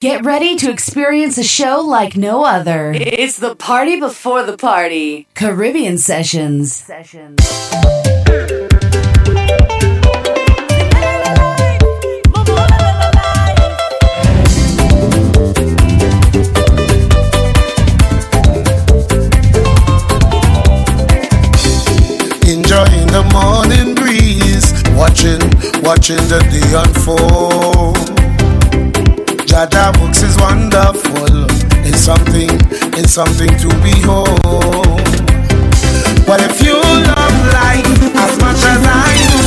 [0.00, 2.94] Get ready to experience a show like no other.
[2.96, 5.28] It's the party before the party.
[5.34, 6.72] Caribbean Sessions.
[6.72, 7.38] Sessions.
[22.48, 25.40] Enjoying the morning breeze, watching,
[25.82, 28.19] watching the day unfold.
[29.50, 31.42] Jaja books is wonderful.
[31.82, 32.50] It's something,
[32.94, 35.02] it's something to behold.
[36.22, 37.82] What if you love life
[38.14, 39.42] as much as I do?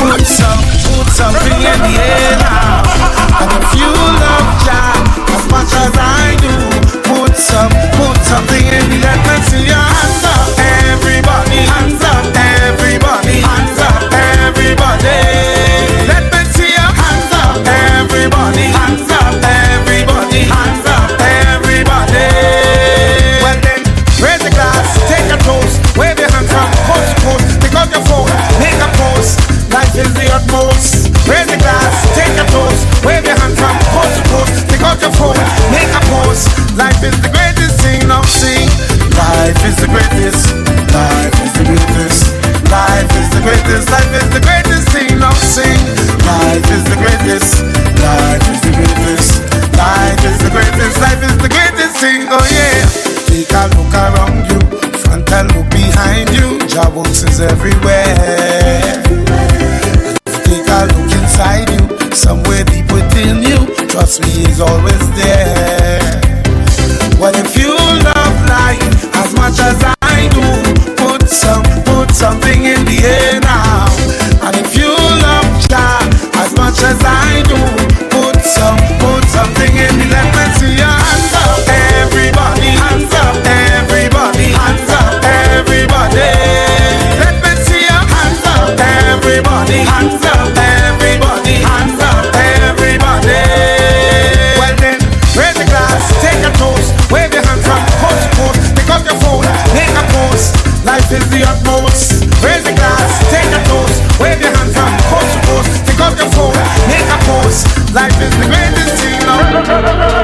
[0.00, 0.56] Put some,
[0.88, 2.80] put something in the air now.
[3.44, 5.04] And if you love Jah
[5.36, 6.56] as much as I do,
[7.12, 7.68] put some,
[8.00, 9.20] put something in the air.
[9.28, 10.48] Let's see your hands up,
[10.88, 12.24] everybody, hands up,
[30.52, 31.08] Utmost.
[31.24, 32.84] Raise the glass, take a toast.
[33.08, 34.68] Wave your hand from coast to coast.
[34.68, 35.40] Take out your phone,
[35.72, 36.44] make a post.
[36.76, 38.68] Life is the greatest thing, now sing.
[39.16, 40.52] Life is the greatest.
[40.92, 42.36] Life is the greatest.
[42.68, 43.88] Life is the greatest.
[43.88, 45.80] Life is the greatest thing, now sing.
[46.20, 47.64] Life is the greatest.
[48.04, 49.28] Life is the greatest.
[49.72, 50.96] Life is the greatest.
[51.00, 52.84] Life is the greatest thing, oh yeah.
[53.24, 54.60] Take a look around you,
[55.00, 56.60] front and look behind you.
[56.68, 59.61] Job is everywhere look
[61.32, 63.56] inside you, somewhere deep within you.
[63.88, 66.20] Trust me, he's always there.
[67.16, 68.84] What if you love life
[69.16, 70.44] as much as I do?
[71.00, 73.88] Put some, put something in the air now.
[74.44, 76.04] And if you love Jah
[76.36, 77.60] as much as I do,
[78.12, 81.64] put some, put something in the let me see your hands up,
[82.04, 86.28] everybody, hands up, everybody, hands up, everybody.
[87.24, 90.71] Let me see your hands up, everybody, hands up.
[100.84, 102.24] Life is the utmost.
[102.42, 104.20] Raise the glass, take a toast.
[104.20, 105.86] Wave your hand from coast to coast.
[105.86, 106.52] Pick up your phone,
[106.88, 107.66] make a post.
[107.94, 110.21] Life is the greatest thing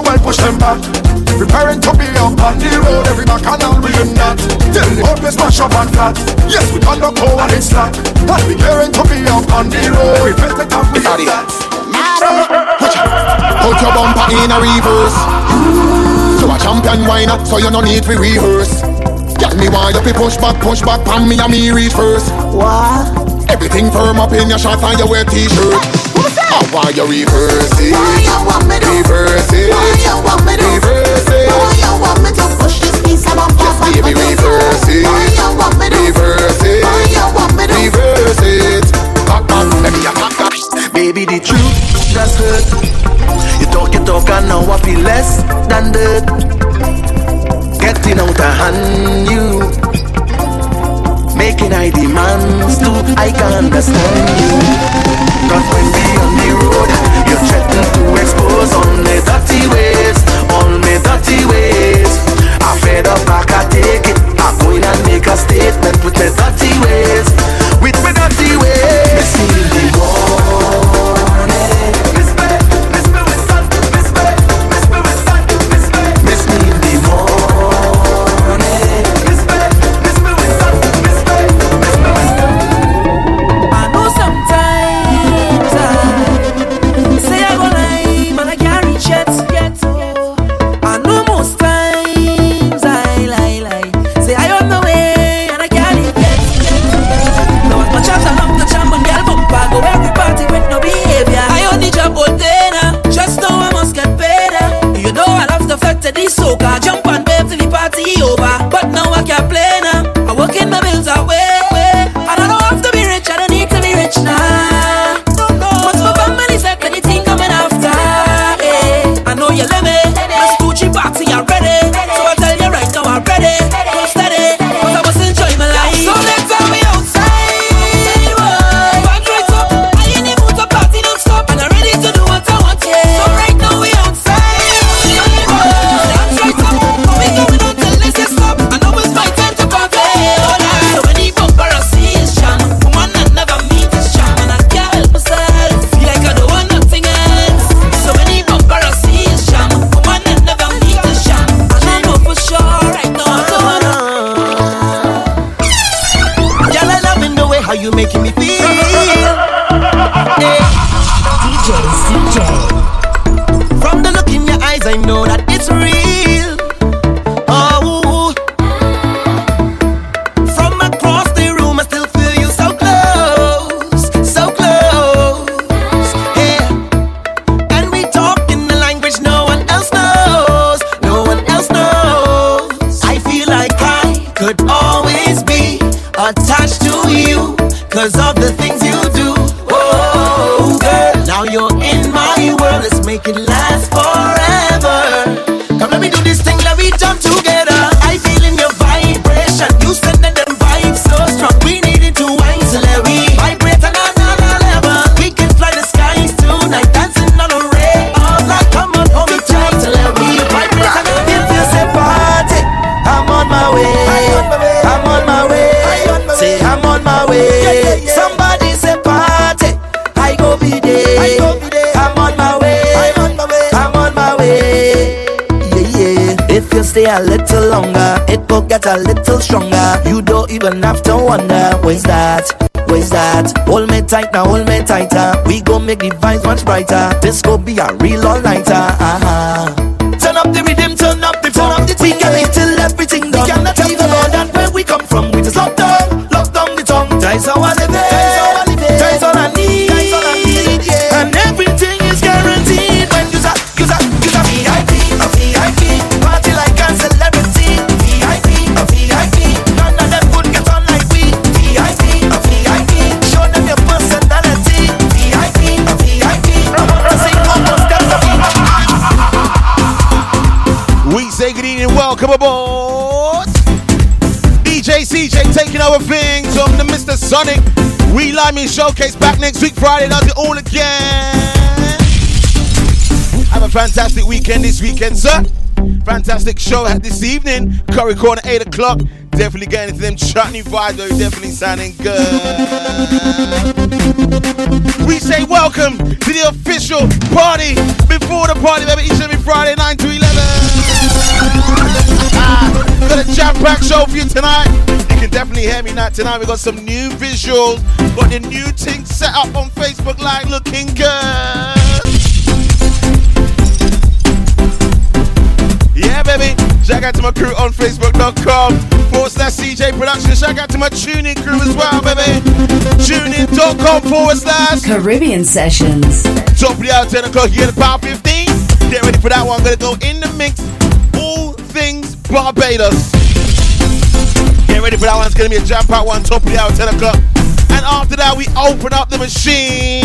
[0.00, 0.80] If they push you well, push them back.
[1.36, 4.36] Preparing to be up on the road, every bacchanal we in that.
[4.72, 6.16] Till the whole place smash up and flat.
[6.48, 7.92] Yes, we turn up power and it's slack.
[7.96, 10.24] And we caring to be up on the road.
[10.24, 11.44] Every place that we in that.
[13.60, 15.16] Put your bumper in a reverse.
[16.40, 18.80] So a champion whiner, so you no need to rehearse.
[19.36, 22.32] Tell me why you be push back, push back, pan me and me reach first.
[22.52, 23.04] What?
[23.48, 26.39] Everything firm up in your shorts and your wear t-shirt.
[26.50, 27.94] I want you reverse it.
[27.94, 29.70] Why you want me to reverse it?
[29.70, 31.46] Why you want me to reverse it?
[31.46, 35.06] Why you want me to push this piece of my pop Baby, reverse it.
[35.06, 36.82] Why you want me to reverse it?
[36.82, 38.84] Why you want me to reverse it?
[39.26, 40.92] Back, back, let me back, back.
[40.92, 42.66] Baby, the truth does hurt.
[43.60, 46.26] You talk, you talk, and now I feel less than dirt.
[47.80, 49.89] Getting out of hand, you
[51.40, 52.92] making I demands too.
[53.16, 54.52] I can understand you.
[55.48, 56.90] Cause when we on the road
[57.26, 60.18] You threaten to expose all my dirty ways
[60.52, 62.12] All my dirty ways
[62.60, 66.28] I fed up, I can take it I'm going and make a statement with my
[66.28, 67.26] dirty ways
[67.82, 69.39] With my dirty ways
[227.10, 230.02] a little longer, it will get a little stronger.
[230.06, 232.46] You don't even have to wonder, where's that?
[232.86, 233.52] Where's that?
[233.66, 235.42] Hold me tight now, hold me tighter.
[235.46, 237.10] We gon' make the vibes much brighter.
[237.20, 238.72] This go be a real all-nighter.
[238.72, 239.74] Uh-huh.
[240.18, 243.46] Turn up the rhythm, turn up the turn up the We can till everything done.
[243.74, 246.82] Tell the Lord that where we come from, we just lock down, lock down the
[246.82, 247.20] tongue.
[247.20, 247.69] Ties our
[277.30, 277.62] Sonic.
[278.12, 281.32] We Live Me Showcase back next week, Friday, does it all again.
[283.52, 285.44] Have a fantastic weekend this weekend, sir.
[286.04, 287.78] Fantastic show this evening.
[287.92, 288.98] Curry Corner, 8 o'clock.
[289.30, 291.08] Definitely getting into them chutney vibes, though.
[291.08, 292.18] Definitely sounding good.
[295.06, 297.76] We say welcome to the official party
[298.10, 299.02] before the party, baby.
[299.02, 300.20] Each and every Friday, 9 to 11.
[302.34, 304.68] Ah, got a jam packed show for you tonight.
[305.10, 306.38] You can definitely hear me now tonight.
[306.38, 307.80] We got some new visuals.
[308.16, 312.10] Got the new thing set up on Facebook Live looking good.
[315.94, 316.56] Yeah, baby.
[316.82, 318.78] Shout out to my crew on Facebook.com
[319.10, 320.34] forward slash CJ Production.
[320.34, 322.40] Shout out to my TuneIn crew as well, baby.
[323.04, 326.22] TuneIn.com forward slash Caribbean Sessions.
[326.58, 328.46] Top of the hour, 10 o'clock, you get the power 15.
[328.90, 329.60] Get ready for that one.
[329.60, 330.58] I'm Gonna go in the mix.
[331.14, 333.12] All things Barbados.
[334.66, 335.26] Get ready for that one.
[335.26, 336.22] It's gonna be a jam packed one.
[336.22, 337.16] Top of the hour, 10 o'clock.
[337.70, 340.04] And after that, we open up the machine.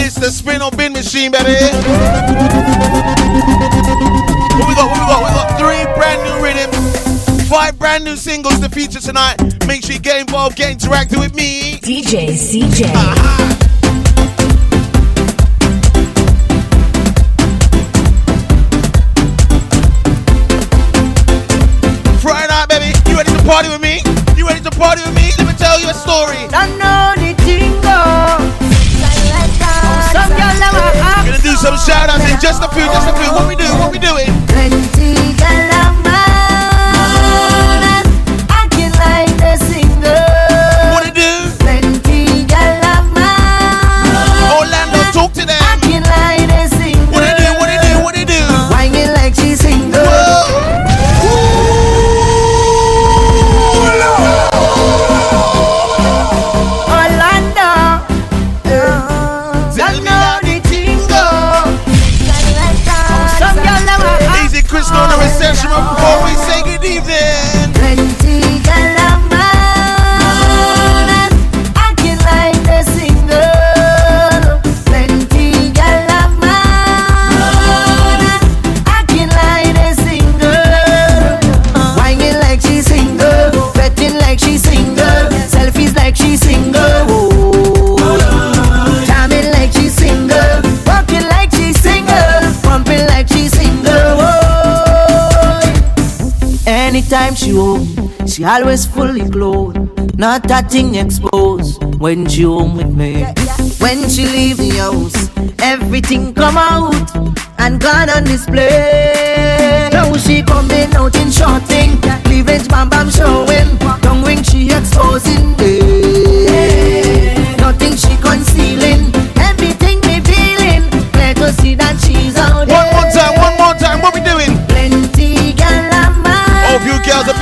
[0.00, 1.56] It's the spin or bin machine, baby.
[4.56, 4.88] What we got?
[4.88, 5.20] What we got?
[5.24, 9.36] We got three brand new rhythms, five brand new singles to feature tonight.
[9.66, 11.78] Make sure you get involved, get interactive with me.
[11.80, 12.90] DJ CJ.
[12.92, 13.79] Friday
[23.50, 23.98] party with me?
[24.38, 25.34] You ready to party with me?
[25.36, 26.38] Let me tell you a story.
[26.54, 27.98] Don't know the tingo.
[30.14, 30.54] Some girl
[31.02, 31.26] ask.
[31.26, 33.30] Gonna do some shout outs in just a few, just a few.
[33.34, 33.66] What we do?
[33.82, 34.30] What we doing?
[97.40, 97.86] She home,
[98.26, 99.78] she always fully clothed,
[100.18, 101.82] not that thing exposed.
[101.98, 103.24] When she home with me,
[103.78, 105.30] when she leave the house,
[105.60, 106.94] everything come out
[107.58, 109.88] and gone on display.
[109.92, 115.54] Now she coming out in short thing, cleavage bam bam showing, tongue ring she exposing.
[115.60, 117.56] eh.
[117.58, 118.59] Nothing she concealing,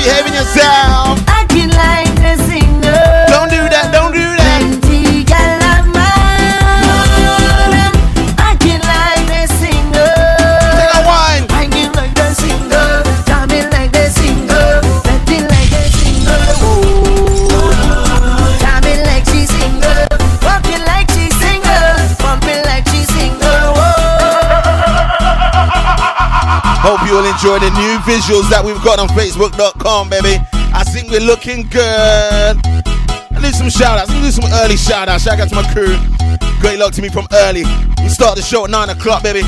[0.08, 1.17] behaving yourself.
[27.38, 30.42] Enjoying the new visuals that we've got on Facebook.com, baby.
[30.74, 32.58] I think we're looking good.
[32.58, 34.10] I need some shout outs.
[34.10, 35.22] Me do some early shout outs.
[35.22, 35.94] Shout out to my crew.
[36.58, 37.62] Great luck to me from early.
[38.02, 39.46] We start the show at 9 o'clock, baby.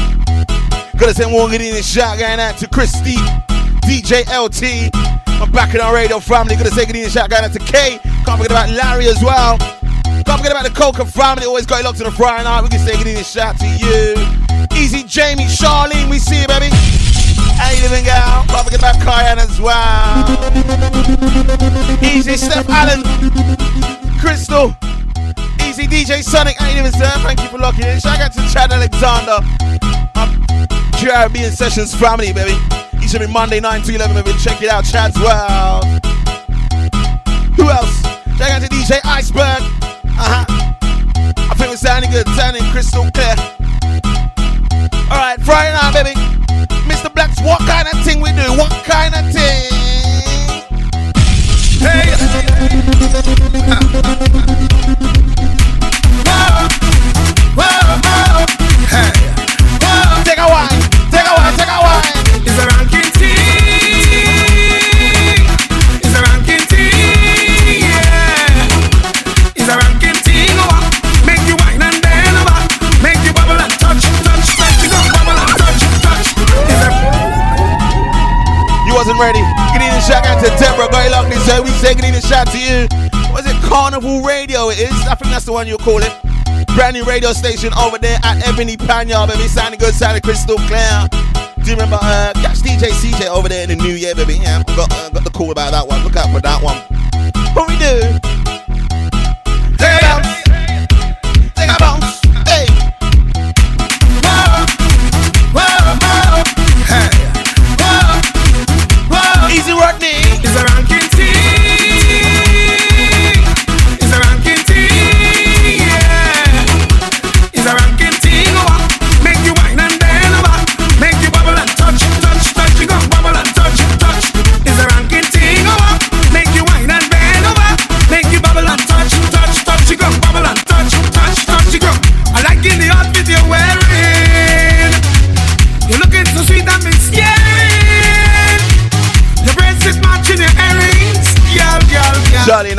[1.03, 3.19] Gotta send one good evening shout going out to Christy,
[3.83, 4.95] DJ LT.
[5.43, 6.55] I'm back in our radio family.
[6.55, 7.99] Gotta say good evening shout going out to K.
[8.23, 9.59] Can't forget about Larry as well.
[9.59, 11.45] Can't forget about the Coca family.
[11.45, 12.63] Always got luck to the Friday night.
[12.63, 14.15] We can say good evening shout to you.
[14.79, 16.71] Easy Jamie, Charlene, we see you, baby.
[17.61, 18.45] How you doing, girl?
[18.49, 20.25] Can't forget about Kyan as well.
[22.03, 23.03] Easy Steph Allen,
[24.19, 24.75] Crystal.
[25.69, 27.11] Easy DJ Sonic, how you doing, sir?
[27.21, 28.01] Thank you for locking in.
[28.01, 29.39] Shout out to Chad Alexander.
[30.17, 30.47] Um,
[30.93, 32.57] Caribbean Sessions family, baby.
[33.03, 34.39] Each every Monday, 9 to 11, baby.
[34.39, 35.85] Check it out, Chad's World.
[37.57, 38.01] Who else?
[38.39, 39.63] Shout out to DJ Iceberg.
[40.17, 40.45] Uh huh.
[41.37, 43.35] I think we're sounding good, sounding crystal clear.
[45.13, 46.30] Alright, Friday night, baby.
[47.01, 47.15] Mr.
[47.15, 48.53] Blacks, what kind of thing we do?
[48.59, 49.71] What kind of thing?
[51.81, 52.13] Hey!
[56.27, 56.69] Uh.
[56.73, 56.80] Uh.
[81.51, 81.61] Way.
[81.61, 82.87] We say in evening, shout to you.
[83.35, 84.69] Was it Carnival Radio?
[84.69, 84.95] It is.
[85.09, 86.15] I think that's the one you'll call it.
[86.77, 89.49] Brand new radio station over there at Ebony Panya, baby.
[89.49, 91.09] Sounding good, sounding crystal clear.
[91.11, 91.99] Do you remember?
[92.01, 94.35] Uh, catch DJ CJ over there in the new year, baby.
[94.35, 96.05] Yeah, got uh, got the call about that one.
[96.05, 96.79] Look out for that one.
[97.55, 98.30] What we do?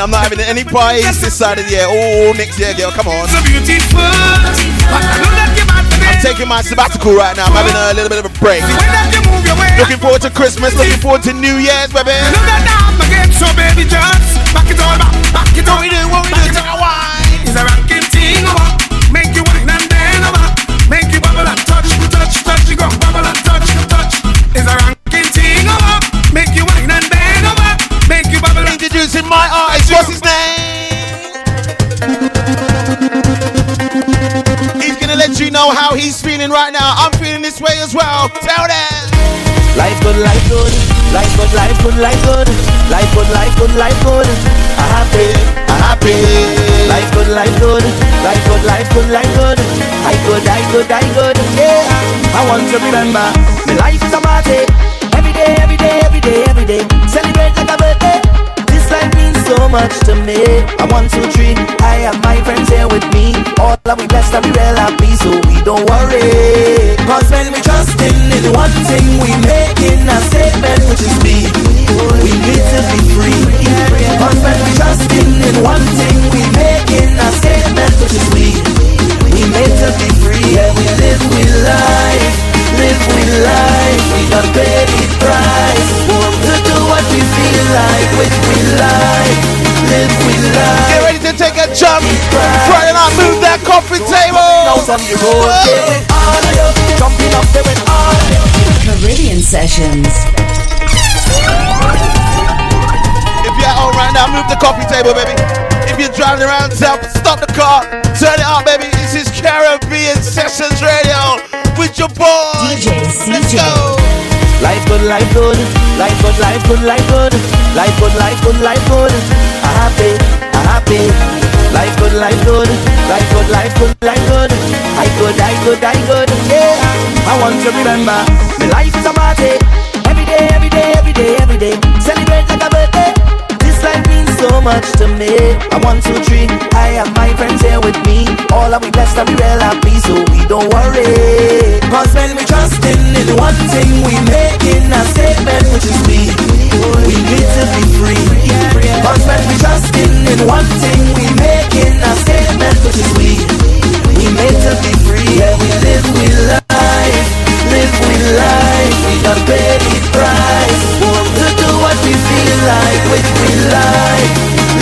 [0.02, 1.86] I'm not having any parties this side of the year.
[1.86, 2.90] Oh, oh, next year, girl.
[2.90, 3.30] Come on.
[3.30, 7.46] So beautiful, but I know that you're bad for I'm taking my sabbatical right now.
[7.46, 8.66] I'm having a little bit of a break.
[8.66, 10.74] The way that you move your way, Looking forward to Christmas.
[10.74, 12.18] Looking forward to New Year's, baby.
[43.62, 44.26] Good, life good,
[44.90, 45.28] happy,
[45.86, 46.18] happy.
[46.90, 47.84] Life good, life good,
[48.26, 49.60] life good, life good, life good.
[50.10, 51.38] I good, I good, I good.
[51.54, 51.86] Yeah,
[52.34, 53.28] I want to remember,
[53.68, 54.66] my life is a party.
[55.14, 56.82] Every day, every day, every day, every day.
[57.08, 58.31] Celebrate like a birthday.
[59.52, 60.40] So much to me.
[60.80, 61.52] I one, two, three.
[61.84, 63.36] I have my friends here with me.
[63.60, 66.96] All of we blessed and we real happy, so we don't worry.
[67.04, 71.52] Cause when we trust in in one thing, we making a statement, which is me.
[72.24, 73.44] We need to be free.
[74.24, 78.56] Cause when we trust in one thing, we making a statement, which is we.
[79.36, 82.36] We made to be free, and we live with life.
[82.80, 85.21] Live with life, we got pay
[87.42, 89.42] we like, with we life.
[89.90, 90.88] Live with life.
[90.94, 92.06] Get ready to take a jump.
[92.70, 94.46] Friday night, move that coffee table.
[94.70, 96.98] Now from the road, they went all of you.
[97.02, 98.14] Jumping up, went all.
[98.86, 100.08] Caribbean Sessions.
[103.42, 105.34] If you're at home right now, move the coffee table, baby.
[105.90, 107.02] If you're driving around stop
[107.42, 107.84] the car,
[108.16, 108.88] turn it up, baby.
[109.12, 111.42] This is Caribbean Sessions Radio
[111.78, 112.54] with your boy.
[112.70, 113.58] DJ Let's CJ.
[113.58, 114.31] go.
[114.62, 115.58] Life good, life good,
[115.98, 117.34] life good, life good, life good,
[117.76, 119.12] life good, life good, life good.
[119.66, 120.12] I happy,
[120.54, 121.02] I happy.
[121.74, 122.70] Life good, life good,
[123.10, 124.52] life good, life good, life good.
[125.02, 126.30] I good, I good, I good.
[126.52, 126.76] Yeah,
[127.32, 128.20] I want to remember,
[128.60, 129.58] my life is a party.
[130.06, 131.76] Every day, every day, every day, every day.
[132.00, 133.21] Celebrate like a birthday.
[134.42, 135.38] So much to me.
[135.70, 136.50] I want two, three.
[136.74, 138.26] I have my friends here with me.
[138.50, 141.78] All of we blessed and we real happy, so we don't worry.
[141.94, 146.34] Cause when we trust in the one thing, we making a statement, which is we.
[147.06, 148.26] We need to be free.
[149.06, 153.38] Cause when we trusting in one thing, we making a statement, which is we.
[154.18, 157.30] We made to be free, yeah, we live we life,
[157.70, 158.98] live with life.
[159.06, 160.31] We done pay the price
[162.66, 164.34] like, with we life,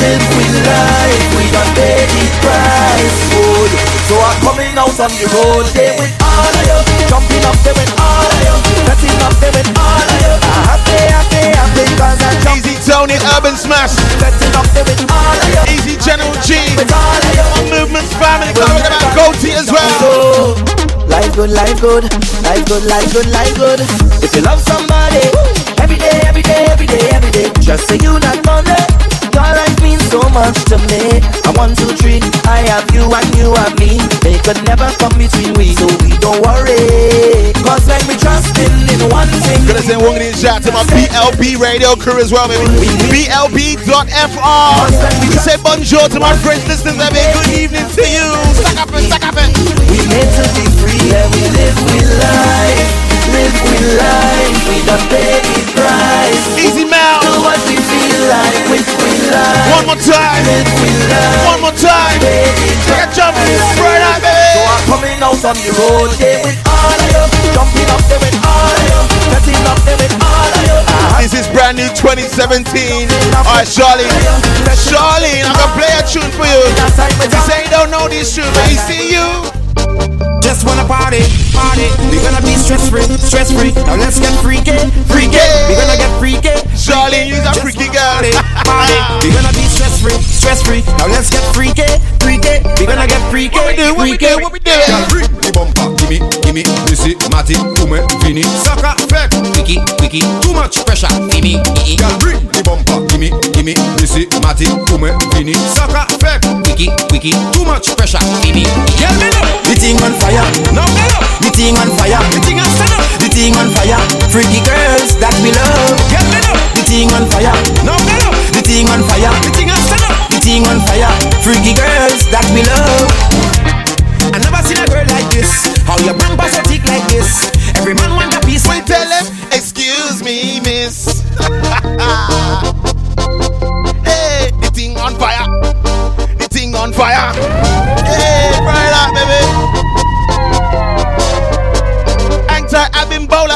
[0.04, 1.26] live with life.
[1.36, 3.18] We done pay the price.
[3.34, 3.72] Good.
[4.10, 7.78] So I'm coming out on the road, they with all of you, jumping up there
[7.78, 8.56] with all of you,
[8.90, 10.34] setting up there with all of you.
[10.34, 12.58] I'm happy, happy, happy, cause I jump.
[12.58, 13.94] Easy Tony, Urban Smash.
[14.18, 16.58] Setting up there with all of you, Easy General G.
[16.74, 17.46] with all of you.
[17.70, 18.50] Movements family.
[18.58, 20.58] Coming about Goatee as well.
[21.06, 22.10] Life good, life good,
[22.42, 23.80] life good, life good, life good.
[24.26, 25.22] If you love somebody,
[25.82, 28.78] every day, every day, every day, every day, just say you not gonna.
[29.34, 31.22] Your life means so much to me.
[31.48, 32.20] I one, two, three.
[32.50, 33.98] I have you and you have me.
[34.26, 37.54] They could never come between we, so we don't worry.
[37.64, 41.96] Cause when we trusting in one thing, Gonna send one shout to my BLB radio
[41.96, 42.68] crew as well, baby.
[43.14, 44.76] BLB.fr.
[45.30, 47.22] We say bonjour to my friends listening, baby.
[47.38, 48.28] Good evening to you.
[48.60, 49.54] Stack up stack up it.
[49.88, 51.00] we meant to be free.
[51.10, 52.92] Yeah, we live with life,
[53.34, 54.58] live with life.
[54.86, 56.44] Done pay the price.
[56.58, 57.22] Easy Mel.
[57.22, 59.70] Do what we feel like, with we life.
[59.78, 60.42] One more time.
[60.46, 61.46] Live with life.
[61.46, 62.20] One more time.
[62.20, 63.38] Take a jump
[63.78, 64.62] right out, So.
[64.66, 68.38] I'm coming out on the road there with all of you, jumping up there with
[68.42, 69.00] all of you,
[69.70, 70.78] up there with all of you.
[71.20, 73.10] This is brand new 2017.
[73.36, 74.10] Alright, Charlie.
[74.88, 76.62] Charlie, I'm gonna play a tune for you.
[77.20, 79.59] with You say you don't know this tune, but he see you.
[80.50, 81.22] Just wanna party,
[81.54, 81.86] party.
[82.10, 83.70] We gonna be stress free, stress free.
[83.86, 84.74] Now let's get freaky,
[85.06, 85.46] freaky.
[85.70, 86.50] We gonna get freaky.
[86.74, 88.18] Charlie, you's a freaky wanna girl.
[88.18, 88.34] Party,
[88.66, 88.98] party.
[89.22, 90.82] We gonna be stress free, stress free.
[90.98, 91.86] Now let's get freaky,
[92.18, 92.66] freaky.
[92.82, 94.74] We gonna get freaky, What we do, what we do, what we do?
[94.74, 97.54] Girl, bring the bumper, gimme, gimme, missy, matty,
[97.86, 98.42] ume, fini.
[98.66, 100.26] Sucker, fake, wiki, wiki.
[100.42, 101.94] Too much pressure, gimme, ee.
[101.94, 105.54] Girl, bring the bumper, gimme, gimme, missy, matty, ume, fini.
[105.78, 107.38] Sucker, fake, wiki, wiki.
[107.54, 108.66] Too much pressure, gimme.
[108.98, 111.24] Get me up, The thing on fire, get up.
[111.44, 113.04] the thing on fire, The thing stand up.
[113.20, 114.00] the thing on fire.
[114.32, 115.98] Freaky girls that we love.
[116.12, 117.60] Get me up, The thing on fire, up.
[118.56, 120.16] the thing on fire, The thing stand up.
[120.32, 121.12] the thing on fire.
[121.44, 123.10] Freaky girls that we love.
[124.32, 125.50] I never seen a girl like this.
[125.84, 127.50] How your bumper so thick like this?
[127.76, 128.68] Every man want a piece.
[128.68, 131.26] We tell him, excuse me, miss.
[134.06, 135.46] hey, the thing on fire.
[136.38, 137.34] The thing on fire.
[138.06, 139.79] Hey, right up, baby.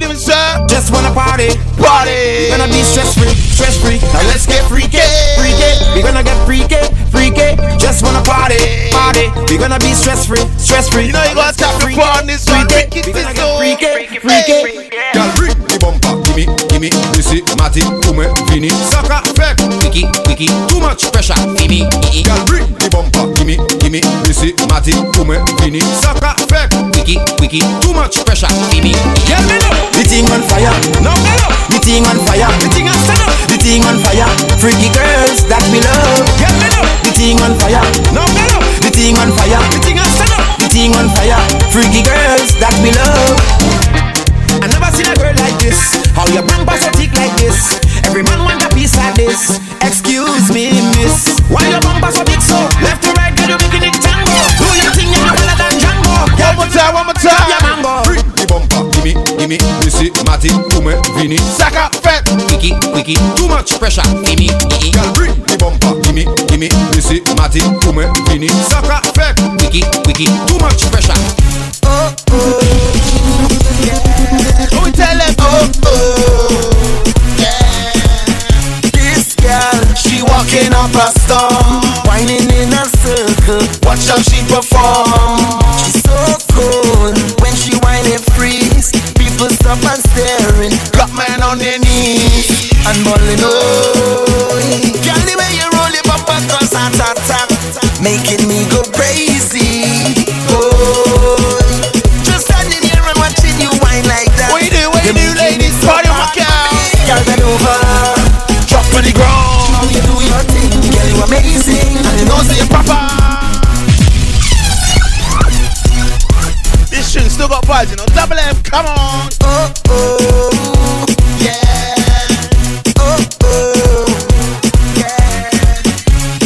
[0.00, 0.66] How sir?
[0.68, 1.50] Just wanna party.
[1.78, 2.46] Party.
[2.46, 3.98] We gonna be stress free, stress free.
[4.14, 5.02] Now let's get freaky,
[5.34, 5.70] freaky.
[5.94, 6.78] We gonna get freaky,
[7.10, 7.58] freaky.
[7.78, 9.30] Just wanna party, party.
[9.50, 11.06] We gonna be stress free, stress free.
[11.06, 12.68] You know you gotta tap the on this one.
[12.68, 14.90] Freaky, Freaky we gonna get freaky, freaky.
[15.14, 18.70] Girl, bring the bumper, gimme, gimme, missy, matty, ume, fini.
[18.90, 20.46] Sucker, fake, wiki, wiki.
[20.68, 21.82] Too much pressure, ee.
[22.22, 25.80] Girl, bring the bumper, gimme, gimme, missy, matty, ume, fini.
[25.98, 27.60] Sucker, fake, wiki, wiki.
[27.82, 28.92] Too much pressure, Mimi.
[29.26, 31.20] Get me up, The thing on fire, up.
[31.70, 33.32] the thing on fire, The thing I stand up.
[33.50, 34.28] the thing on fire.
[34.58, 36.24] Freaky girls that we love.
[36.38, 38.64] Get me up, The thing on fire, up.
[38.82, 40.44] the thing on fire, The thing I stand up.
[40.58, 41.38] the thing on fire.
[41.74, 43.36] Freaky girls that we love.
[44.62, 45.78] I never seen a girl like this.
[46.14, 47.78] How your bumper so thick like this?
[48.06, 49.58] Every man want a piece like this.
[49.82, 51.38] Excuse me, miss.
[51.50, 52.58] Why your bumper so big so?
[52.82, 54.34] Left to right, girl, you making it tango.
[54.58, 56.14] Do your thing, you're better than Django.
[56.42, 57.67] One more time, one more time.
[59.48, 61.38] Gimme, gimme, missy, matty, ume, fini.
[61.38, 62.28] Saka, fat.
[62.50, 63.14] Wiki, wiki.
[63.36, 64.50] Too much pressure, Mimi.
[64.82, 64.90] ee.
[64.92, 68.48] Girl, bring the bumper, gimme, gimme, missy, matty, ume, fini.
[68.68, 69.40] Sucker, fake.
[69.60, 70.26] Wiki, wiki.
[70.46, 71.14] Too much pressure.
[71.84, 72.60] Oh oh,
[74.84, 77.02] we tell him, oh, oh.
[77.40, 83.64] Yeah This girl, she walking up a storm, whining in a circle.
[83.88, 85.40] Watch how she perform.
[85.80, 87.37] She's so cool
[89.38, 90.74] People stop and staring.
[90.98, 93.38] Got man on their knees and bawling.
[93.38, 94.26] Oh,
[94.98, 97.46] girl, the way you roll your bumper cause attack,
[98.02, 99.37] making me go crazy.
[117.38, 118.04] still got vibes, you know.
[118.18, 119.30] Double M, come on.
[119.46, 121.06] Oh, oh,
[121.38, 121.94] yeah.
[122.98, 123.14] Oh,
[123.46, 124.10] oh,
[124.98, 125.46] yeah.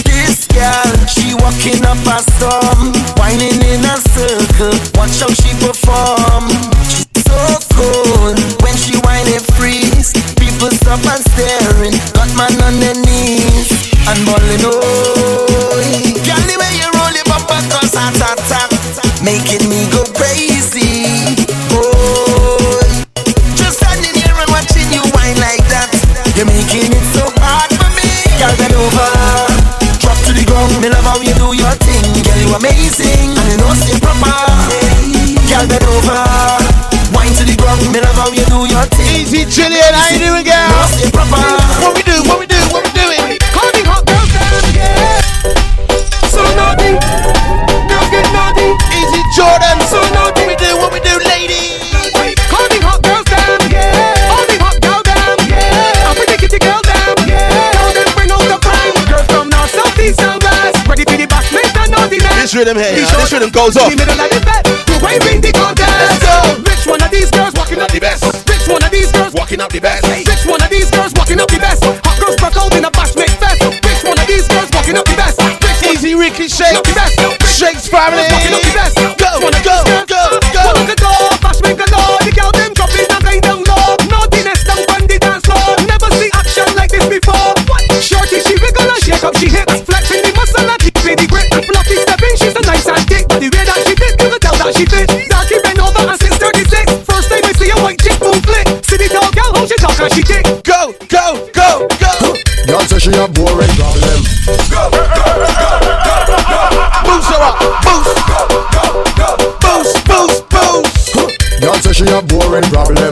[0.05, 4.77] This girl, she walking up a storm, whining in a circle.
[5.01, 6.53] Watch how she perform.
[6.93, 7.41] She's so
[7.73, 10.13] cold when she whine it freeze.
[10.37, 13.73] People stop and staring, got man on their knees
[14.13, 14.61] and balling.
[14.69, 15.81] Oh,
[16.21, 18.69] girl, the way you roll your bumper, cause hot, hot, hot,
[19.25, 20.52] making me go crazy.
[63.33, 64.42] shouldn't goes up.
[112.07, 113.12] she a boring problem.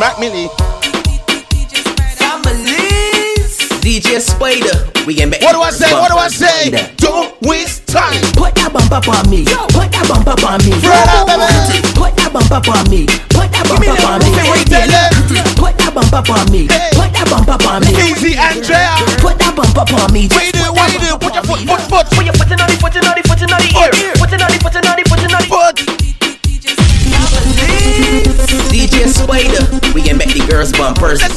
[0.00, 0.48] Black Millie.
[3.84, 5.92] DJ Spider, we can make What do I say?
[5.92, 6.70] What do I say?
[6.96, 8.16] Don't waste time.
[8.32, 9.44] Put that bump up on me.
[9.44, 10.72] Put that bump up on me.
[10.72, 11.84] Up, baby.
[11.92, 13.04] Put that bump up on me.
[13.28, 14.32] Put that bump up on me.
[15.60, 16.64] Put that bump up on me.
[16.96, 17.92] Put that bump up on me.
[18.00, 18.96] Easy Andrea.
[19.20, 20.32] Put that bump up on me.
[30.90, 31.30] one person.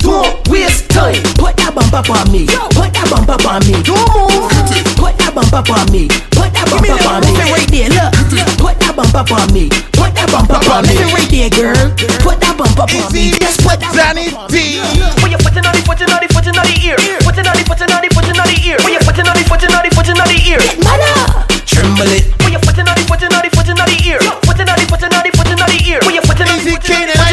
[0.00, 1.20] Don't waste time.
[1.36, 2.46] Put that bump up on me.
[2.72, 3.76] Put that bump up on me.
[3.84, 4.48] Don't move.
[4.96, 6.08] Put that bump up on me.
[6.32, 7.32] Put that bump up on me.
[7.52, 8.12] Right there, look.
[8.56, 9.68] Put that bump up on me.
[9.92, 10.96] Put that bump up on me.
[11.12, 11.76] Right there, girl.
[12.24, 13.36] Put that bump up on me.
[13.36, 14.80] Just put that bump up on me.
[15.20, 16.96] When you're putting on the, putting on the, putting on the ear.
[17.24, 18.78] Putting on the, in on the, putting on the ear.
[18.80, 20.60] Put your foot in on the, putting on the, in on the ear.
[20.80, 21.12] Mother.
[21.68, 22.24] Tremble it.
[22.40, 24.20] Put your foot in on the, putting on the, in on the ear.
[24.48, 26.00] Putting on the, in on the, putting on the ear.
[26.00, 27.23] Put your foot in on the, putting on the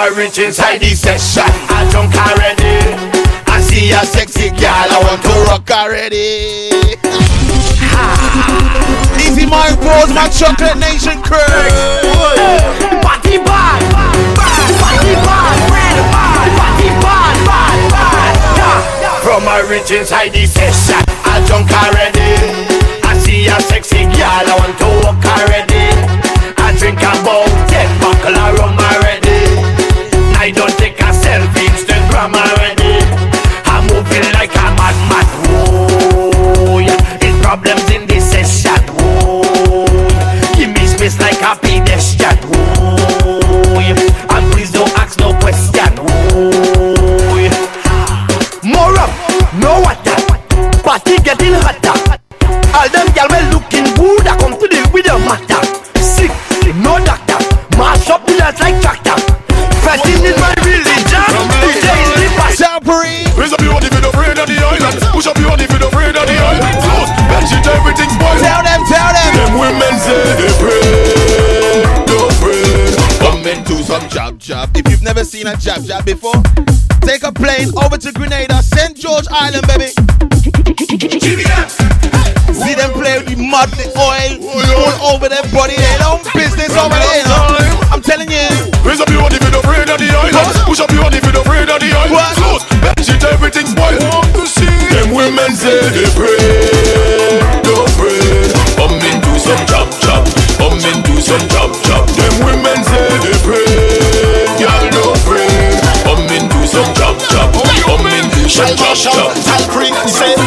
[0.00, 1.44] my wrench inside the session.
[1.68, 2.72] I drunk already.
[3.52, 6.72] I see a sexy girl, I want to rock already.
[9.20, 11.36] Easy my balls, my chocolate nation crew.
[13.04, 13.84] Party bad,
[14.40, 19.20] party bad, party bad, bad, bad.
[19.20, 22.40] From my rich inside the session, I drunk already.
[23.04, 24.79] I see a sexy girl, I want
[75.40, 76.42] seen a jab jab before.
[77.00, 78.96] Take a plane over to Grenada, St.
[78.96, 79.99] George Island, baby.
[108.90, 109.12] nation.
[109.44, 110.39] Time free, say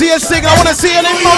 [0.00, 0.46] see.
[0.46, 1.29] I want to see you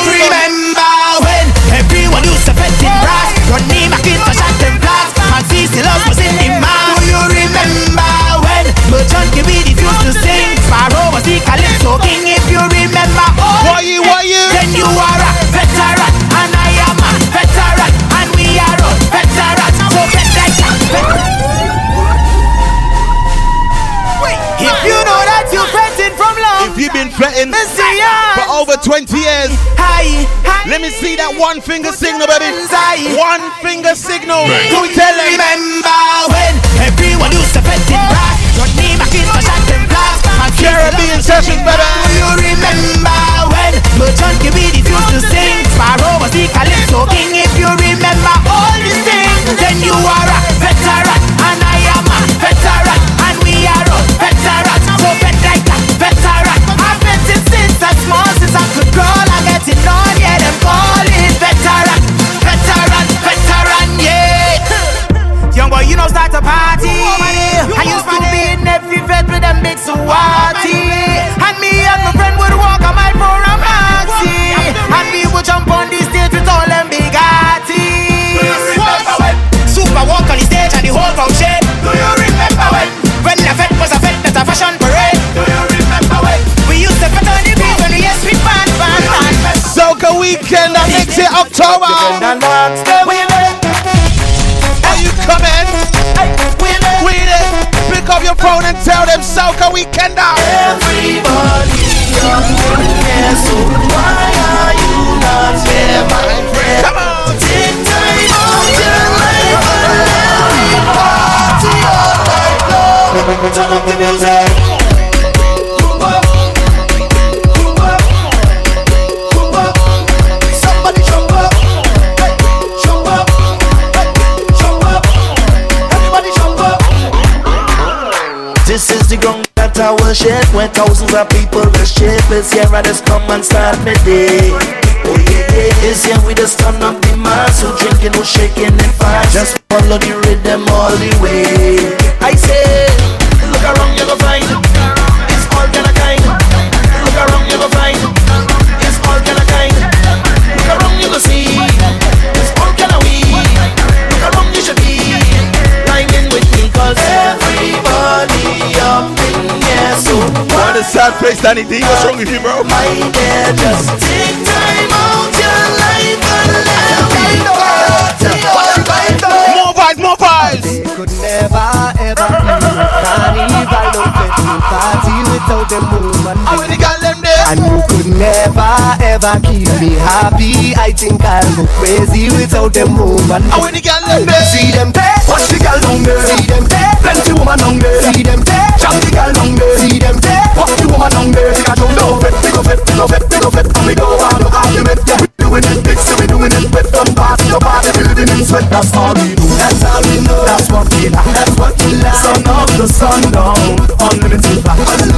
[31.22, 32.50] that one finger signal, baby.
[32.50, 33.14] Inside.
[33.14, 34.42] One finger signal.
[34.42, 35.38] Do Do tell them.
[35.38, 36.02] remember
[36.34, 36.52] when
[36.82, 38.34] everyone used to fret in back?
[38.58, 40.20] Run me back in to shot them flags.
[40.26, 41.78] And Caribbean session, baby.
[41.78, 43.22] Do you remember
[43.54, 45.62] when Merchant give me the fuse to sing?
[45.78, 47.30] Sparrow was the Calypso King.
[47.38, 47.70] If you
[69.88, 71.42] with them.
[71.42, 74.54] And me and my friend would walk a mile for a maxi.
[74.78, 77.72] And we would jump on the stage with all them big artists.
[79.66, 81.66] Super walk on the stage and the whole crowd shake.
[81.82, 82.88] Do you remember when?
[83.26, 85.18] When the vet was a vet, that's a fashion parade.
[85.34, 86.38] Do you remember when?
[86.70, 89.58] We used to put on the beat when we yes we band, band, band.
[89.66, 91.90] Soca weekend that makes it October.
[98.12, 100.36] Up your phone and tell them Soca weekend out.
[100.44, 101.80] Everybody
[102.12, 103.56] here, so
[103.88, 106.84] why are you not here, my friend?
[106.84, 107.32] Come on.
[107.40, 113.48] Take time out your life and let me party all night long.
[113.56, 114.81] Turn up the music.
[129.12, 133.28] The ground that I worship Where thousands of people worship It's here I just come
[133.28, 134.48] and start my day.
[135.04, 135.88] Oh yeah, yeah.
[135.92, 137.60] It's here we just turn up the mass.
[137.60, 141.92] Who drinking, who shaking and fast Just follow the rhythm all the way.
[142.24, 142.88] I say
[143.52, 143.91] Look around
[160.82, 161.80] a sad place, Danny D.
[161.80, 162.64] What's wrong with you, bro?
[162.64, 167.06] my dear just take time out your life and let
[169.54, 170.62] More vibes, more vibes.
[170.66, 171.70] They could never
[172.02, 172.26] ever
[173.14, 176.36] carnival no festival party without them woman.
[176.50, 177.91] How many got them there?
[178.22, 180.78] Never ever keep me happy.
[180.78, 183.42] I think I'll go crazy without them woman.
[183.50, 184.46] How many got them there?
[184.46, 186.22] See them there, watch the girl down there.
[186.30, 187.98] See them there, plenty woman down there.
[188.14, 189.74] See them there, jam the girl down there.
[189.82, 191.50] See them there, watch the woman down there.
[191.50, 193.84] See a jump down, fit, pick up it, pick up it, pick up it, and
[193.90, 195.02] we don't want no argument.
[195.02, 198.30] Yeah, we doing it big, so we doing it with them party, the party building
[198.38, 198.70] in sweat.
[198.70, 199.50] That's all we do.
[199.58, 200.46] That's all we know.
[200.46, 201.26] That's what we like.
[201.26, 202.22] That's what we like.
[202.22, 205.10] Sun up the sun down, unlimited vibe,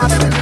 [0.00, 0.12] part.
[0.12, 0.39] From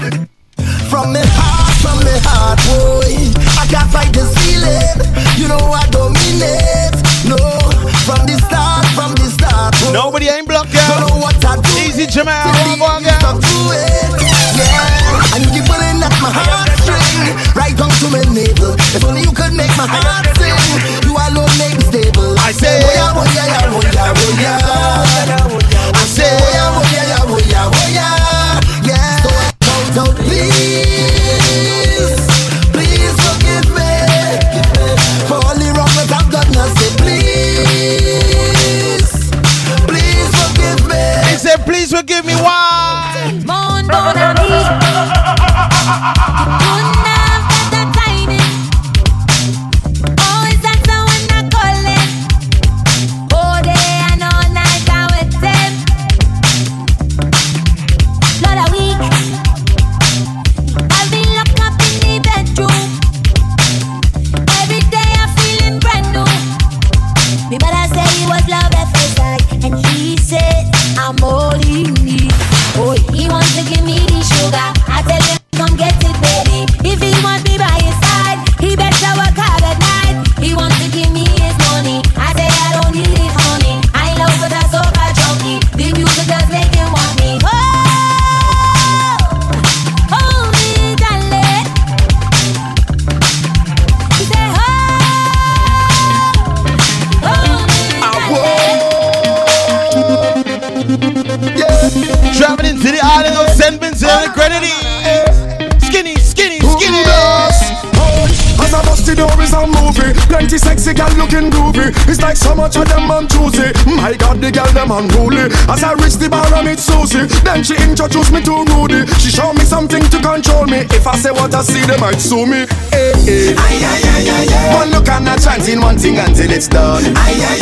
[121.48, 122.68] What I see, they might sue me.
[122.92, 123.56] Hey, hey.
[123.56, 124.74] Aye, aye, aye, aye, aye.
[124.76, 127.02] One look and not chanting one thing until it's done.
[127.16, 127.57] Aye, aye,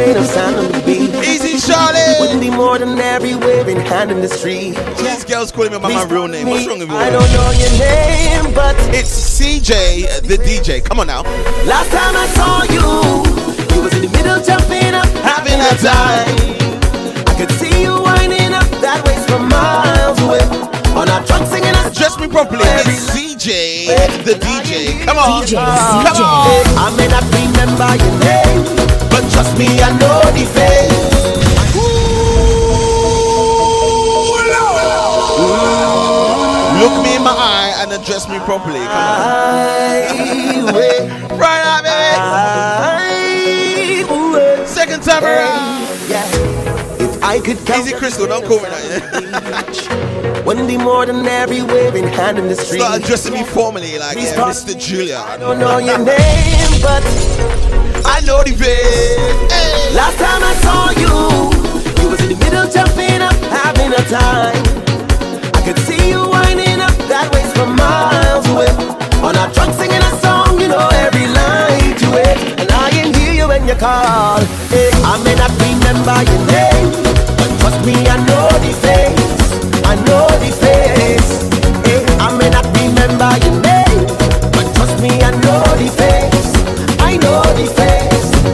[0.00, 2.20] count every grain of sand on the beach, Easy, Charlie.
[2.20, 4.74] wouldn't be more than every waving hand in the street.
[4.98, 6.48] These girls calling me by my real name.
[6.48, 6.94] What's wrong with me?
[6.96, 10.82] I don't know your name, but it's CJ, uh, the DJ.
[10.84, 11.22] Come on now.
[11.66, 16.28] Last time I saw you, you was in the middle jumping up, having a time.
[17.28, 20.44] I could see you winding up that way from miles away.
[20.96, 22.62] On our trunk singing a Dress me properly.
[22.64, 25.04] It's CJ, the DJ.
[25.04, 25.42] Come on.
[25.44, 26.20] DJ, Come CJ.
[26.20, 26.66] on.
[26.76, 28.64] I may not remember your name,
[29.42, 31.10] trust me, I know the face.
[36.80, 38.80] Look me in my eye and address me properly.
[38.80, 39.38] Come on.
[41.38, 41.80] Right now,
[44.02, 44.66] baby.
[44.66, 45.88] Second time around.
[46.08, 46.26] Yeah.
[46.98, 50.19] If I could count Easy Crystal, don't call me that.
[50.44, 52.80] Wouldn't be more than every waving hand in the street.
[52.80, 54.78] Start addressing me formally like yeah, uh, Mr.
[54.78, 55.18] Julia.
[55.18, 57.04] I don't know your name, but
[58.08, 59.94] I know the face.
[59.94, 64.56] Last time I saw you, you was in the middle jumping up, having a time.
[65.54, 68.72] I could see you winding up that waist from miles away.
[69.20, 72.60] On our trunk singing a song, you know every line to it.
[72.64, 74.40] And I can hear you when you call.
[74.72, 76.88] Hey, I may not remember your name,
[77.36, 79.59] but trust me, I know the face.
[79.90, 81.50] I know the face.
[82.20, 84.06] I may not remember your name,
[84.52, 86.50] but trust me, I know the face.
[87.00, 88.49] I know the face.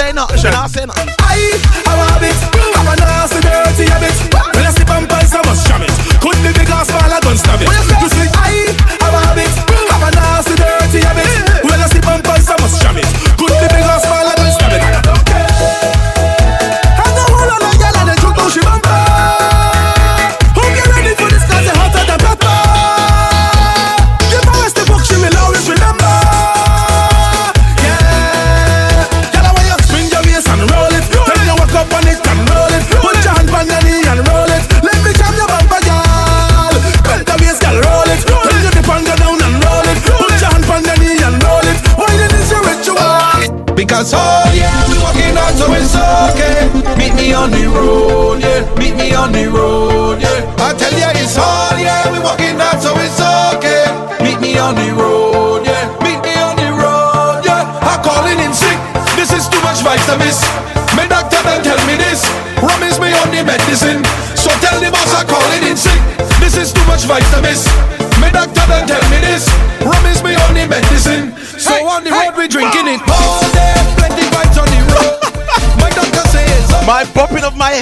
[0.00, 0.42] Say nothing.
[0.42, 0.99] Me not say nothing.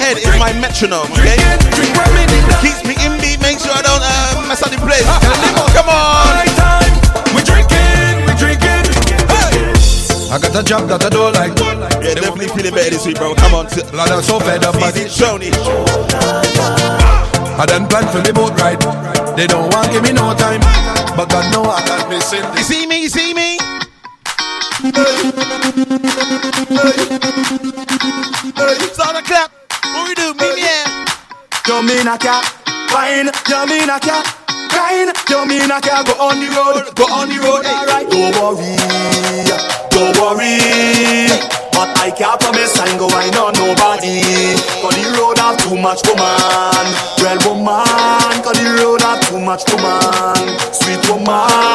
[0.09, 1.37] Head is my metronome, okay?
[2.65, 5.05] Keeps me in beat, make sure I don't uh, mess up the place.
[5.77, 6.33] Come on!
[7.37, 8.89] We drinking, we drinking.
[10.29, 11.57] I got a job that I don't like.
[12.01, 13.33] Yeah, definitely feeling better this week, bro.
[13.33, 13.65] Come on.
[13.65, 14.75] T- Lord, I'm so fed up.
[14.75, 15.49] Easy, Shoni.
[17.57, 18.79] I done planned for the boat ride.
[19.35, 20.61] They don't want give me no time.
[21.17, 22.45] But God know I can't miss it.
[22.57, 23.01] You see me?
[23.01, 23.57] You see me?
[28.93, 29.58] Start the clap.
[31.79, 32.43] You mean I can't
[32.91, 33.31] wine?
[33.47, 34.27] You mean I can't
[34.67, 35.15] grind?
[35.31, 36.91] You mean I can't go on the road?
[36.91, 37.71] Go on the road, eh.
[37.71, 38.03] alright.
[38.11, 38.75] Don't worry,
[39.87, 40.59] don't worry.
[41.71, 44.19] But I can't promise I ain't go wine on nobody.
[44.83, 46.83] Cause the road have too much woman.
[47.23, 50.59] Well, woman, cause the road have too much woman.
[50.75, 51.68] Sweet woman.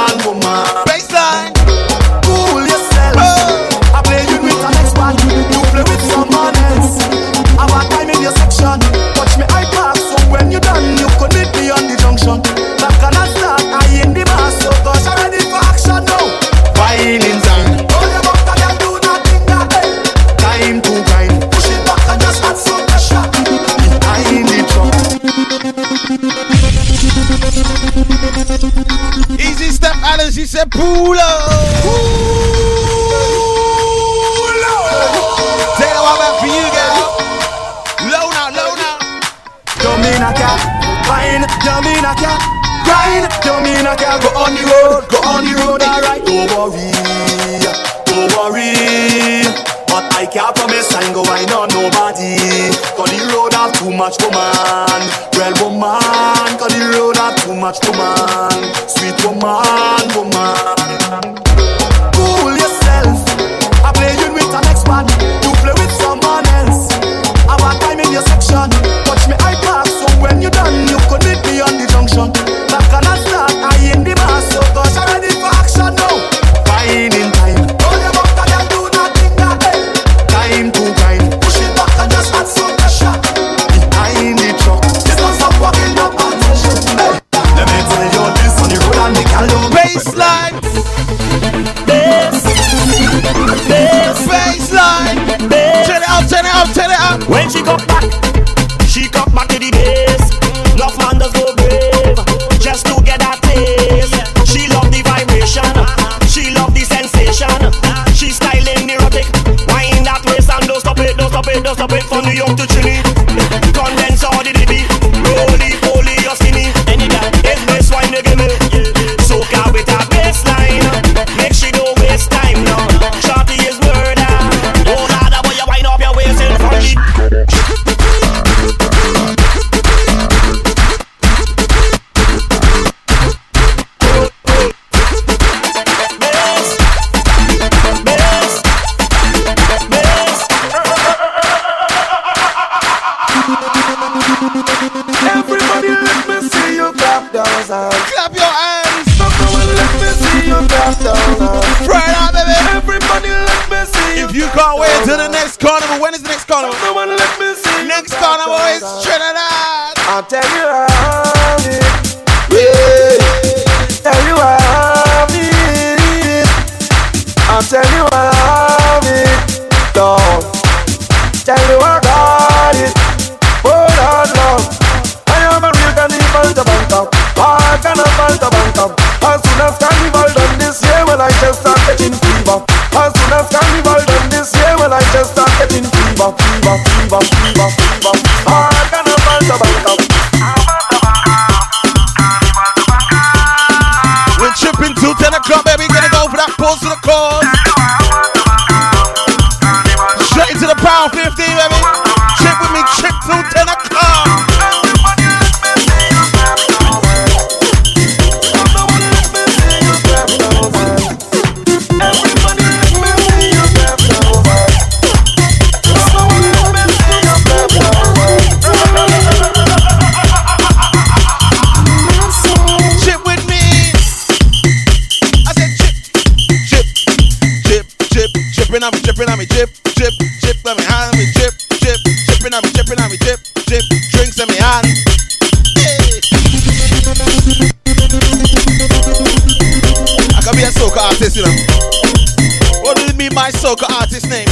[30.75, 31.54] 哭了。
[228.85, 230.13] I'm tripping, I'm drip, drip,
[230.45, 231.97] drip, let me high, let me drip, drip,
[232.29, 232.53] tripping.
[232.53, 233.81] I'm tripping, I'm drip, drip,
[234.13, 234.85] drinks, let me high.
[240.37, 241.57] I can be a soca artist, you know.
[242.85, 244.44] What do you mean by soca artist name?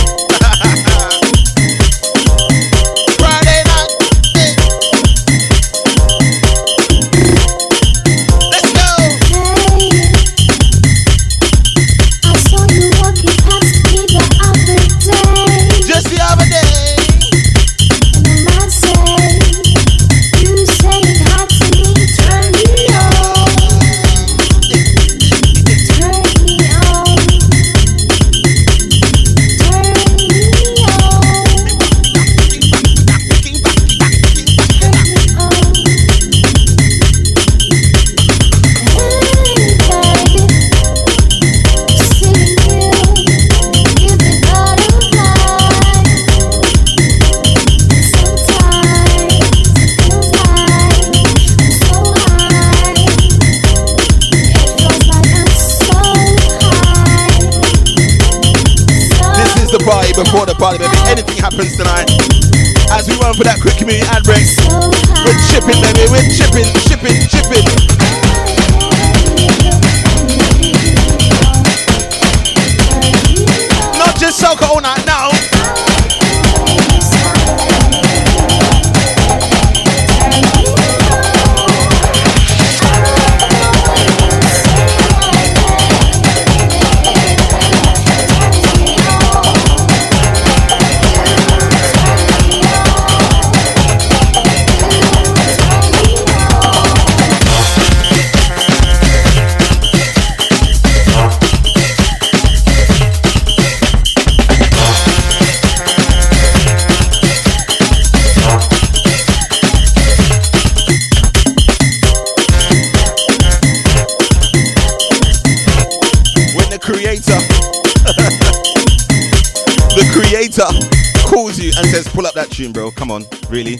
[120.70, 122.90] Peter calls you and says, pull up that tune, bro.
[122.90, 123.78] Come on, really?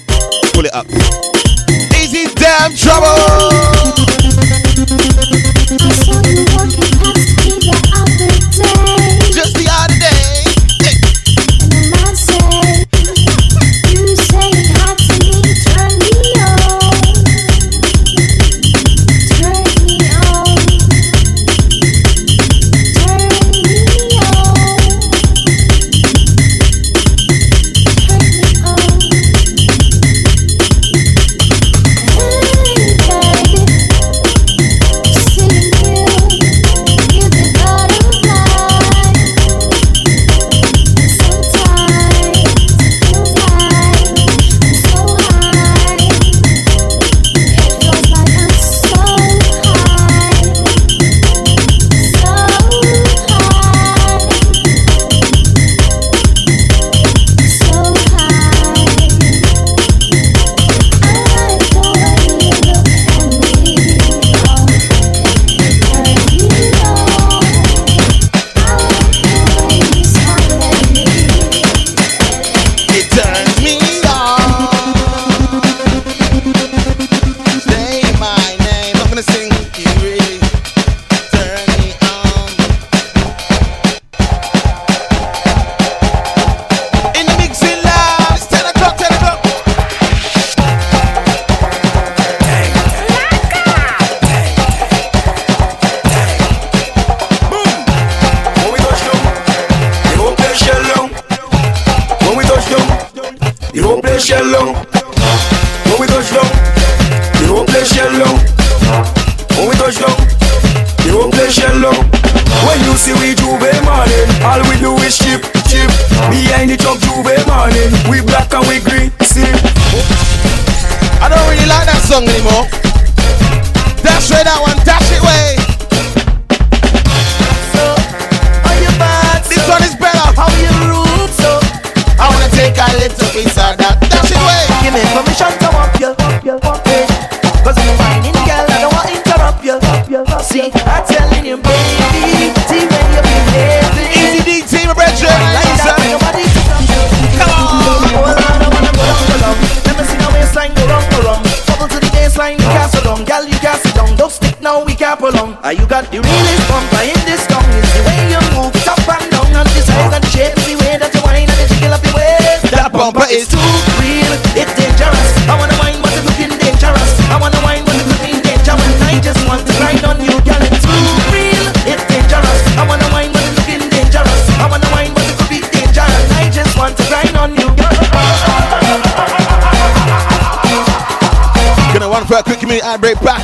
[0.53, 0.87] Pull it up.
[2.01, 3.13] Easy damn trouble!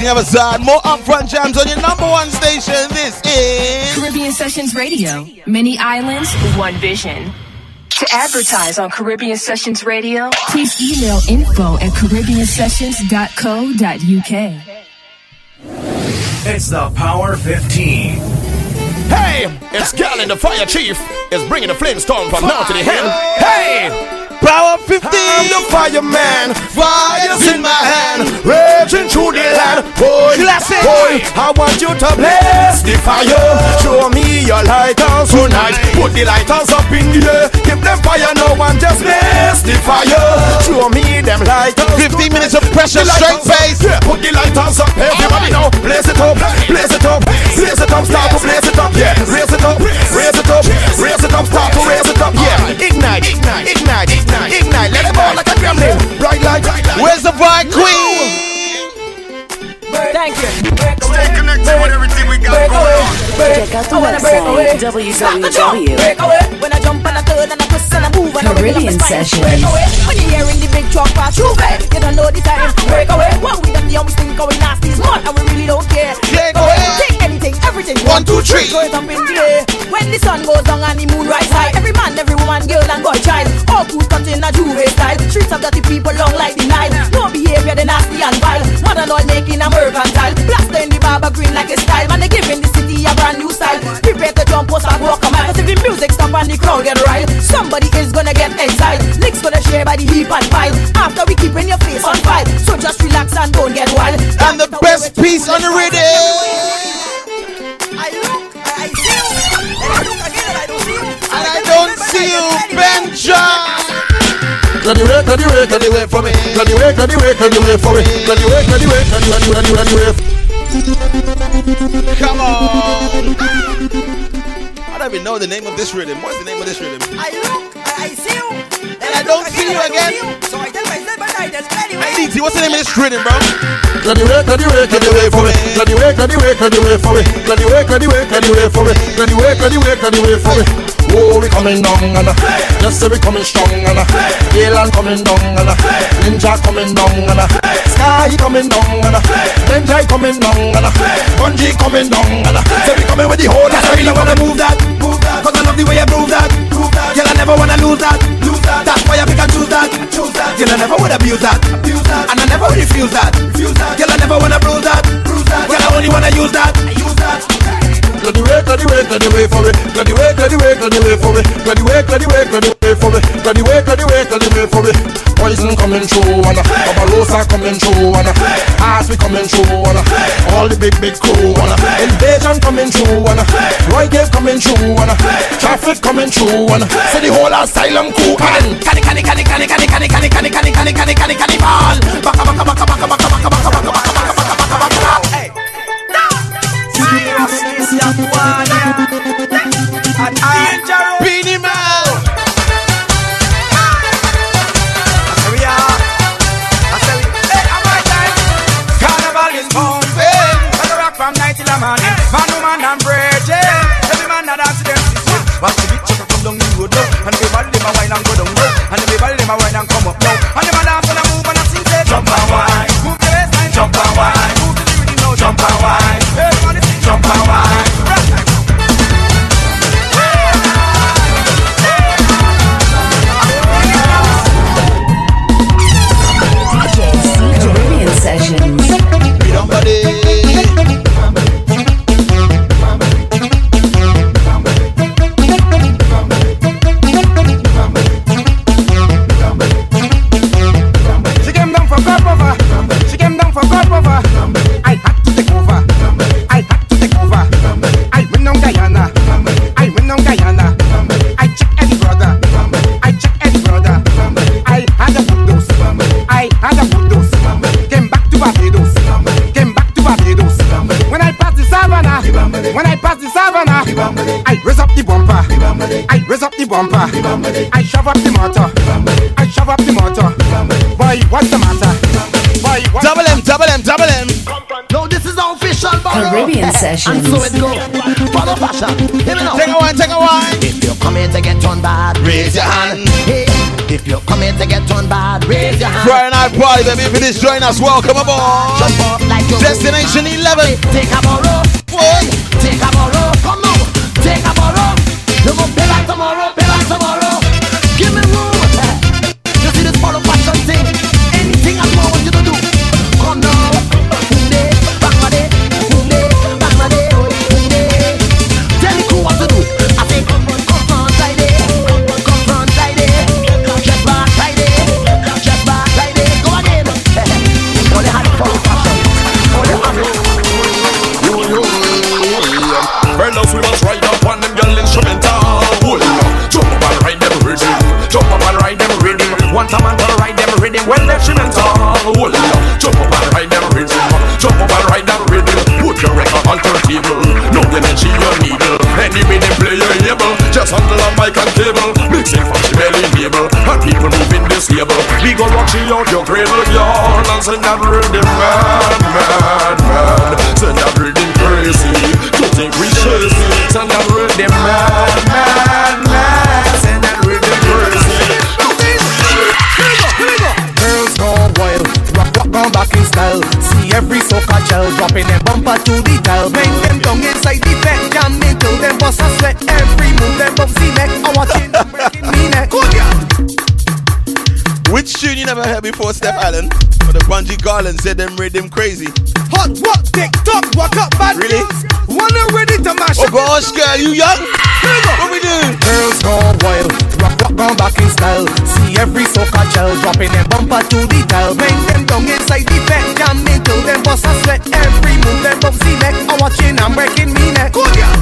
[0.08, 0.60] The other side.
[0.60, 2.74] More upfront jams on your number one station.
[2.90, 5.24] This is Caribbean Sessions Radio.
[5.46, 7.30] Many islands, one vision.
[7.90, 14.62] To advertise on Caribbean Sessions Radio, please email info at caribbeansessions.co.uk.
[16.46, 18.14] It's the Power 15.
[19.08, 20.98] Hey, it's Gal and the Fire Chief
[21.32, 23.10] is bringing the Flintstone from now to the end.
[23.38, 24.17] Hey!
[24.40, 25.10] Power 15!
[25.10, 29.82] I'm the fireman, fire's in my hand, raging through the land.
[29.98, 30.78] Boy, Classic.
[30.82, 33.26] boy, I want you to bless the fire.
[33.82, 35.74] Show me your lighters tonight.
[35.98, 37.46] Put the lighters up in the air.
[37.66, 40.06] Give them fire now and just bless the fire.
[40.62, 41.90] Show me them lighters.
[41.98, 43.82] 15 minutes of pressure, straight face.
[43.82, 44.90] Yeah, put the lighters up.
[44.94, 46.38] Everybody now, blaze it up,
[46.70, 47.26] blaze it up,
[47.58, 48.94] blaze it up, start to blaze it up.
[48.94, 49.78] Yeah, raise it up,
[50.14, 50.64] raise it up,
[51.02, 52.34] raise it up, start to raise it up.
[52.38, 54.07] Yeah, ignite, ignite, ignite,
[54.88, 55.04] ignite, ignite.
[55.04, 55.96] Let it burn like a gremlin.
[56.18, 56.64] Bright light.
[57.00, 58.48] Where's the bride queen?
[60.12, 60.48] Thank you.
[60.48, 63.28] Stay connected with everything we got going on.
[63.38, 65.96] Check out the website www.
[65.96, 68.46] Break away when I jump and I turn and I twist and I move and
[68.46, 69.24] I wiggle up Caribbean my spine.
[69.24, 69.42] Sessions.
[69.42, 71.54] Break away when you hearing the big truck pass through.
[71.58, 71.82] babe.
[71.92, 72.72] You don't know the time.
[72.88, 73.30] Break away.
[73.42, 76.14] What we done the only thing going nasty is mud and we really don't care.
[76.30, 76.78] Break away.
[77.02, 77.98] Take anything, everything.
[78.06, 78.70] One, two, three.
[78.70, 79.64] Throw it up in the air.
[79.90, 81.92] When the sun goes down and the moon rise high, every
[83.08, 85.18] boy, child, all who's cut in a J'ouvert style.
[85.32, 86.92] Streets of dirty people long like the Nile.
[87.16, 88.64] No behavior, they nasty and vile.
[88.84, 90.36] Modern all making a mercantile.
[90.44, 92.06] Plaster in the barber green like a style.
[92.08, 93.80] Man, they giving the city a brand new style.
[94.04, 95.48] Prepare to jump, post and walk a mile.
[95.48, 99.00] Cause if the music stop and the crowd get riled, somebody is gonna get exiled.
[99.24, 100.74] Licks gonna share by the heap and pile.
[100.92, 102.46] After we keeping your face on file.
[102.60, 104.20] So just relax and don't get wild.
[104.20, 106.77] And the best piece on the rhythm.
[112.18, 113.78] You, Benjai.
[114.82, 116.32] Clear the way, clear the way, clear the way for me.
[116.56, 118.02] Clear the way, clear the way, clear the way for me.
[118.24, 120.10] Clear the way, clear the way, clear the way, clear the way, clear the way.
[122.18, 123.36] Come on.
[124.88, 126.20] I don't even know the name of this rhythm.
[126.22, 126.98] What's the name of this rhythm?
[127.14, 128.50] I look, I see you,
[128.98, 130.42] and I don't see you again.
[130.50, 132.02] So I tell myself, but I just anyway.
[132.02, 133.38] Hey, DT, what's the name of this rhythm, bro?
[134.02, 135.52] Clear the way, clear the way, clear the way for me.
[135.76, 137.22] Clear the way, clear the way, clear the way for me.
[137.46, 138.92] Clear the way, clear the way, clear the way for me.
[139.14, 140.87] Clear the way, clear the way, clear the way for me.
[141.14, 142.34] Oh, we coming down and uh,
[142.80, 144.04] just say we coming strong and uh,
[144.52, 145.74] Galen coming down and uh,
[146.24, 147.40] Ninja coming down and
[147.92, 149.16] Sky coming down and
[149.68, 150.86] Benjai coming down and
[151.40, 153.68] Bunji coming down and say we coming with the whole.
[153.68, 155.40] That's why you wanna move that, move that.
[155.44, 157.16] Cause I love the way you move that, move that.
[157.16, 158.84] Girl, I never wanna lose that, lose that.
[158.84, 160.54] That's why I pick and choose that, choose that.
[160.60, 162.24] Girl, I never would abuse that, abuse that.
[162.30, 163.96] And I never refuse that, refuse that.
[163.96, 165.66] Girl, I never wanna bruise that, bruise that.
[165.72, 167.87] Girl, I only wanna use that, use that.
[168.18, 169.70] Clear the way, clear the way, clear the way for me.
[169.94, 170.12] For me.
[174.68, 174.92] For me.
[174.92, 175.28] Me.
[175.38, 178.26] Poison coming through and Barbarossa coming through and
[178.82, 180.02] Ass we coming through and
[180.50, 183.38] all the big big crew and Invasion coming through and
[183.94, 185.14] Roy Gave coming through and
[185.62, 186.82] Traffic coming through and
[187.14, 190.72] say the whole asylum crew and Canny, canny, canny, canny, canny, canny, canny, canny, canny,
[190.74, 191.96] canny, canny, canny, canny, ball.
[192.18, 194.17] Baka, baka, baka, baka, baka, baka, baka, baka, baka, baka, baka, baka,
[219.56, 219.87] buena
[275.88, 277.00] I raise up the bumper.
[277.72, 278.68] I shove up the motor.
[279.40, 280.28] I shove up the motor.
[281.00, 281.92] Boy, what's the matter?
[282.60, 284.28] Boy, what's Double M, double M, double M.
[284.92, 286.28] No, this is official borrow.
[286.28, 287.24] Caribbean Sessions.
[287.24, 287.72] And so it go.
[288.36, 288.92] Follow fashion.
[289.24, 289.56] Hear me now.
[289.56, 290.60] Take a one, take a one.
[290.60, 293.08] If you come here to get turned bad, raise your hand.
[293.24, 293.48] Hey,
[293.88, 296.04] if you come here to get turned bad, raise your hand.
[296.04, 297.08] Friday night party, baby.
[297.08, 298.76] If you just join us, welcome aboard.
[298.76, 300.76] Jump up like you Destination 11.
[300.92, 301.64] Take a borrow.
[301.96, 302.28] Hey,
[302.60, 303.32] take a borrow.
[303.40, 303.80] Come now.
[304.20, 304.77] Take a borrow.
[355.28, 357.20] We go rock she out your cradle, y'all.
[357.20, 360.56] And send that rhythm, man, man, man.
[360.56, 361.92] Send that rhythm crazy.
[362.32, 363.52] Don't think we chasing.
[363.68, 364.17] Send that rhythm,
[387.38, 389.06] Bunji Garlin said them rhythm crazy.
[389.54, 390.02] Hot what?
[390.10, 391.62] Tick tock, walk up bad Really?
[392.10, 394.42] Wanna ready to mash Oh gosh, girl, you young?
[395.22, 395.54] What we do?
[395.86, 396.90] Girls gone wild,
[397.22, 398.42] rock rock gone back in style.
[398.66, 401.54] See every soca gel dropping their bumper to the dial.
[401.54, 404.66] Bang them down inside the bed, jam till them bust a sweat.
[404.74, 406.18] Every move them bump the neck.
[406.26, 407.70] I'm watching I'm breaking me neck.
[407.70, 408.17] Good yeah.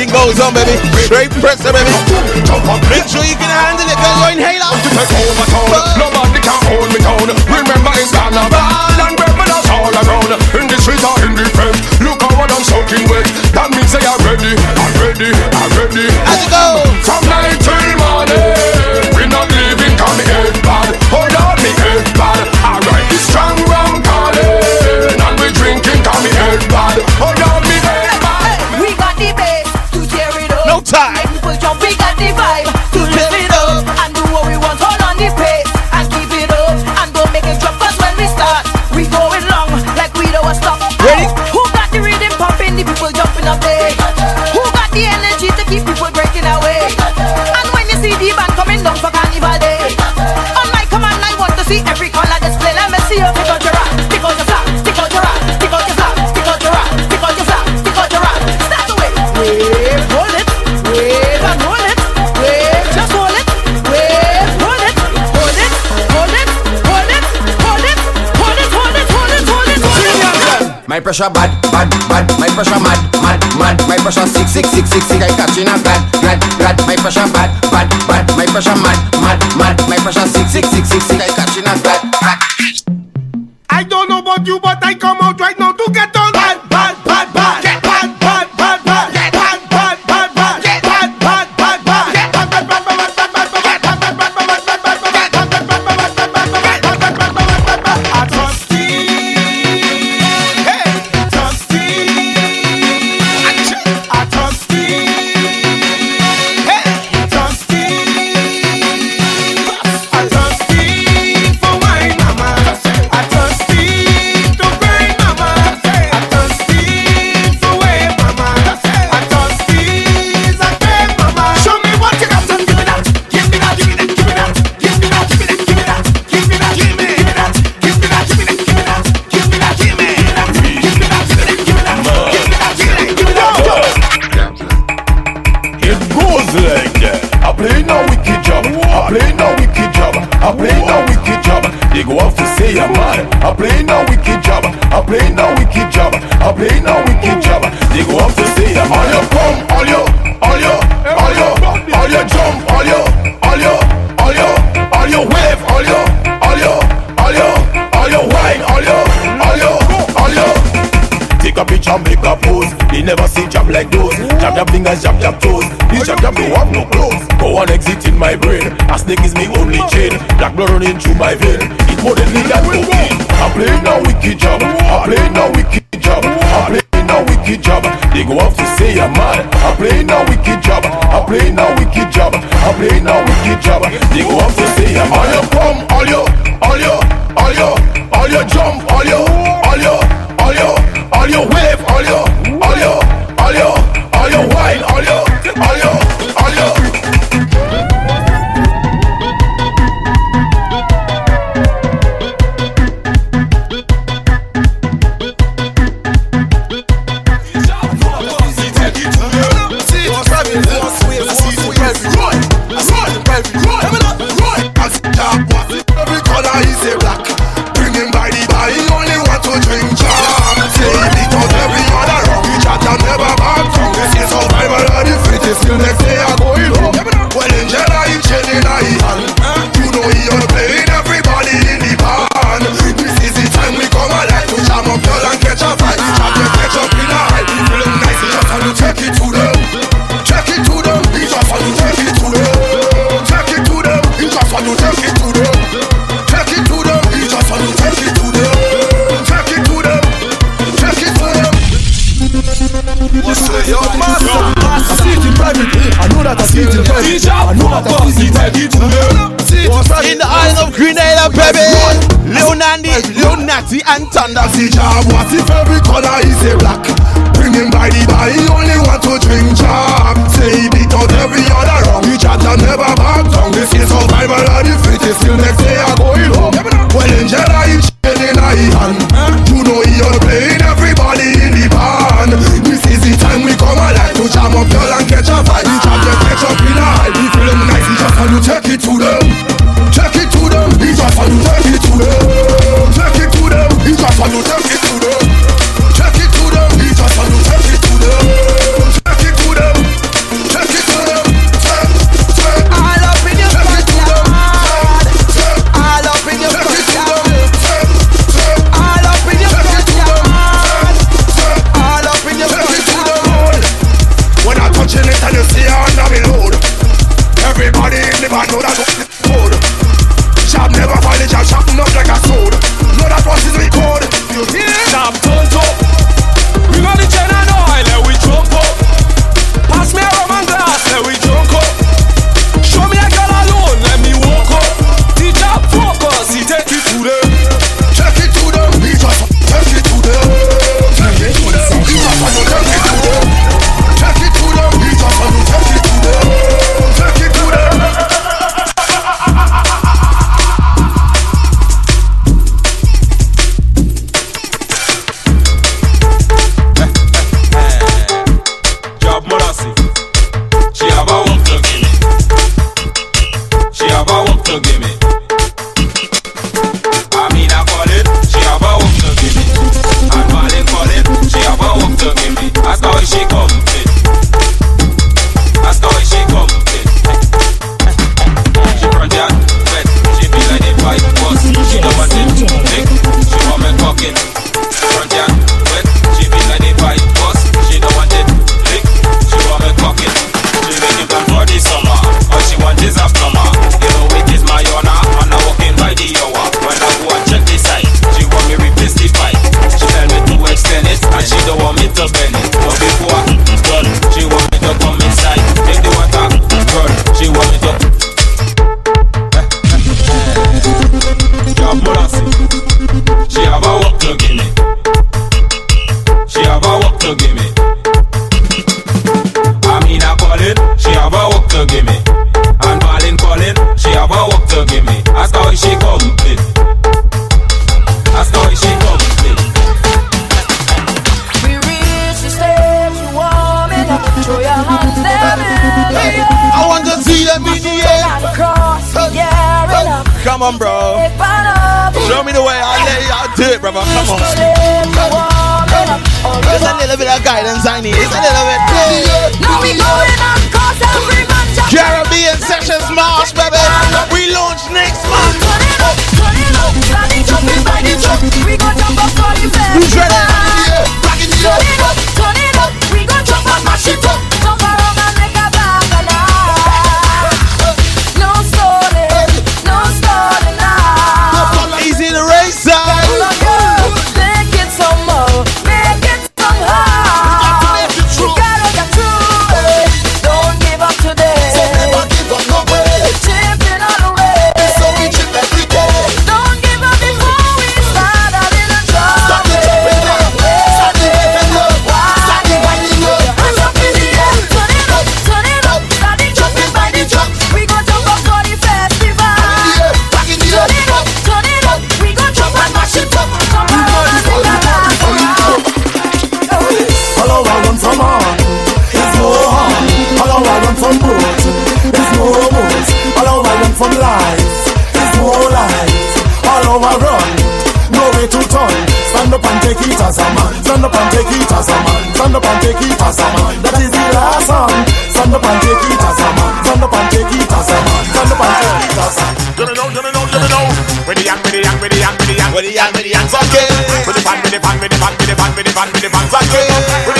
[0.00, 0.80] everything goes on, baby.
[1.04, 1.92] Straight pressure, baby.
[2.88, 4.16] Make sure you can handle it, girl.
[4.16, 4.72] You're inhaler.
[4.96, 5.68] Take over town.
[6.00, 7.28] Nobody can hold me down.
[7.28, 8.64] Remember it's carnival
[8.96, 10.32] and rebels all around.
[10.56, 11.76] In the streets or in the front.
[12.00, 13.28] Look how I'm soaking wet.
[13.52, 14.56] That means they are ready.
[14.56, 15.30] I'm ready.
[15.36, 16.08] I'm ready.
[16.24, 16.80] Let's go.
[17.04, 17.59] Come night
[71.10, 72.22] pressure bad, bad, bad.
[72.38, 73.82] My pressure mad, mad, mad.
[73.88, 75.20] My pressure sick, sick, sick, sick, sick.
[75.20, 76.78] I catching a bad, bad, bad.
[76.86, 78.30] My pressure bad, bad, bad.
[78.38, 79.74] My pressure mad, mad, mad.
[79.90, 81.20] My pressure sick, sick, sick, sick, sick.
[81.20, 82.38] I catching a bad, bad.
[83.70, 85.69] I don't know about you, but I come out right now.
[518.20, 518.76] way to turn.
[519.10, 520.52] Stand up and take it as a man.
[520.60, 522.00] Stand up and take it as a man.
[522.12, 523.54] Stand up and take it as a man.
[523.64, 524.76] That is the last song.
[525.08, 526.52] Stand up and take it as a man.
[526.60, 528.02] Stand up and take it as a man.
[528.12, 529.56] Stand up and take it as a man.
[529.56, 530.68] Give me now, give me now, give me now.
[531.08, 532.92] With the hand, with the hand, with the hand, with the hand, with the hand,
[532.92, 535.00] with the hand, with the hand, with the hand, with the hand, with the hand,
[535.00, 536.84] with the hand, with the hand, with the hand, with the hand, with the hand,
[536.84, 537.19] with the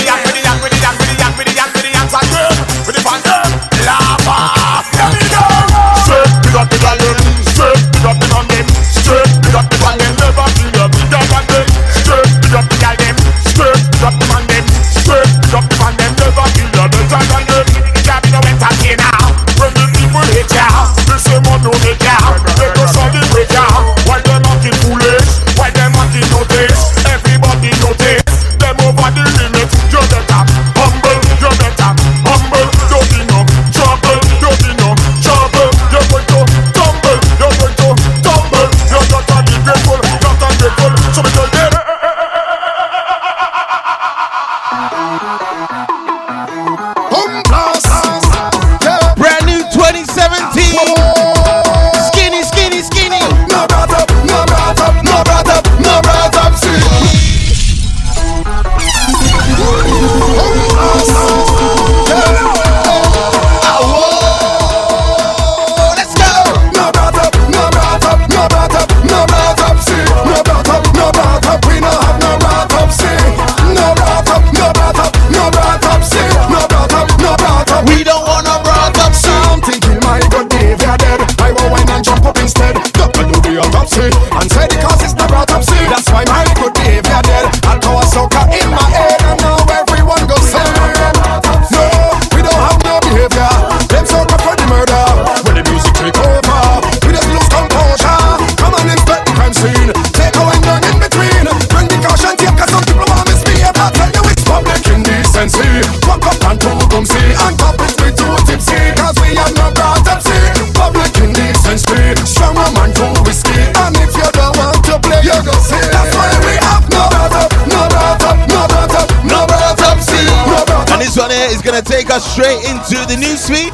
[122.11, 123.71] us straight into the news feed.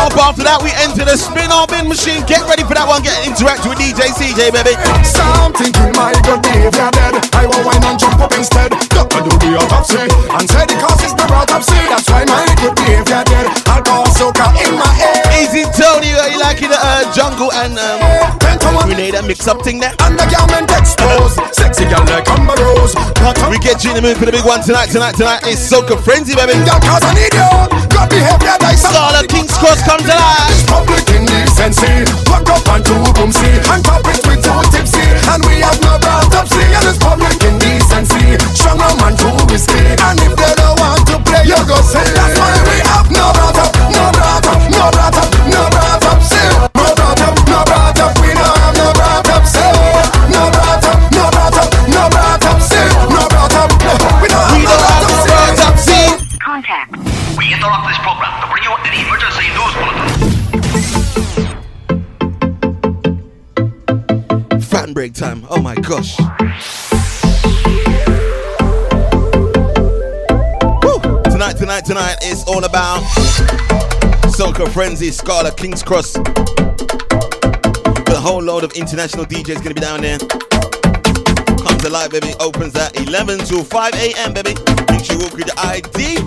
[0.00, 2.24] Up after that, we enter the spin-off bin machine.
[2.24, 3.04] Get ready for that one.
[3.04, 4.72] Get interact with DJ CJ, baby.
[5.04, 7.20] Something in my good behavior dead.
[7.36, 8.72] I will wine and jump up instead.
[8.88, 11.76] Doctor do the autopsy and say the cause is the autopsy.
[11.92, 13.46] That's why my good behavior dead.
[13.68, 15.28] Alcohol soca in my head.
[15.36, 18.00] Easy Tony, are you liking the uh, jungle and um,
[18.88, 19.92] grenade and mix up thing there?
[20.00, 21.36] Undergarment exposed
[23.78, 25.40] energy in the mood for the big one tonight, tonight, tonight.
[25.46, 26.58] It's Soca Frenzy, baby.
[26.66, 27.46] Girl, cause I need you.
[27.94, 30.50] God behavior saw the King's Cross come to life.
[30.50, 32.06] It's public in decency.
[32.26, 33.50] Fuck up and two boomsy.
[33.70, 35.06] And top it with two tipsy.
[35.30, 36.62] And we have no autopsy.
[36.62, 38.38] And it's public in decency.
[38.58, 39.78] Strong man, too risky.
[39.78, 42.06] And if they don't want to play, you go say
[72.58, 73.02] all about
[74.34, 76.16] Soca Frenzy, Scala, King's Cross.
[76.16, 76.26] With
[78.08, 80.18] a whole load of international DJs gonna be down there.
[80.18, 82.34] Comes alive, baby.
[82.40, 84.54] Opens at 11 to 5 a.m., baby.
[84.90, 86.18] Make sure you walk with your ID.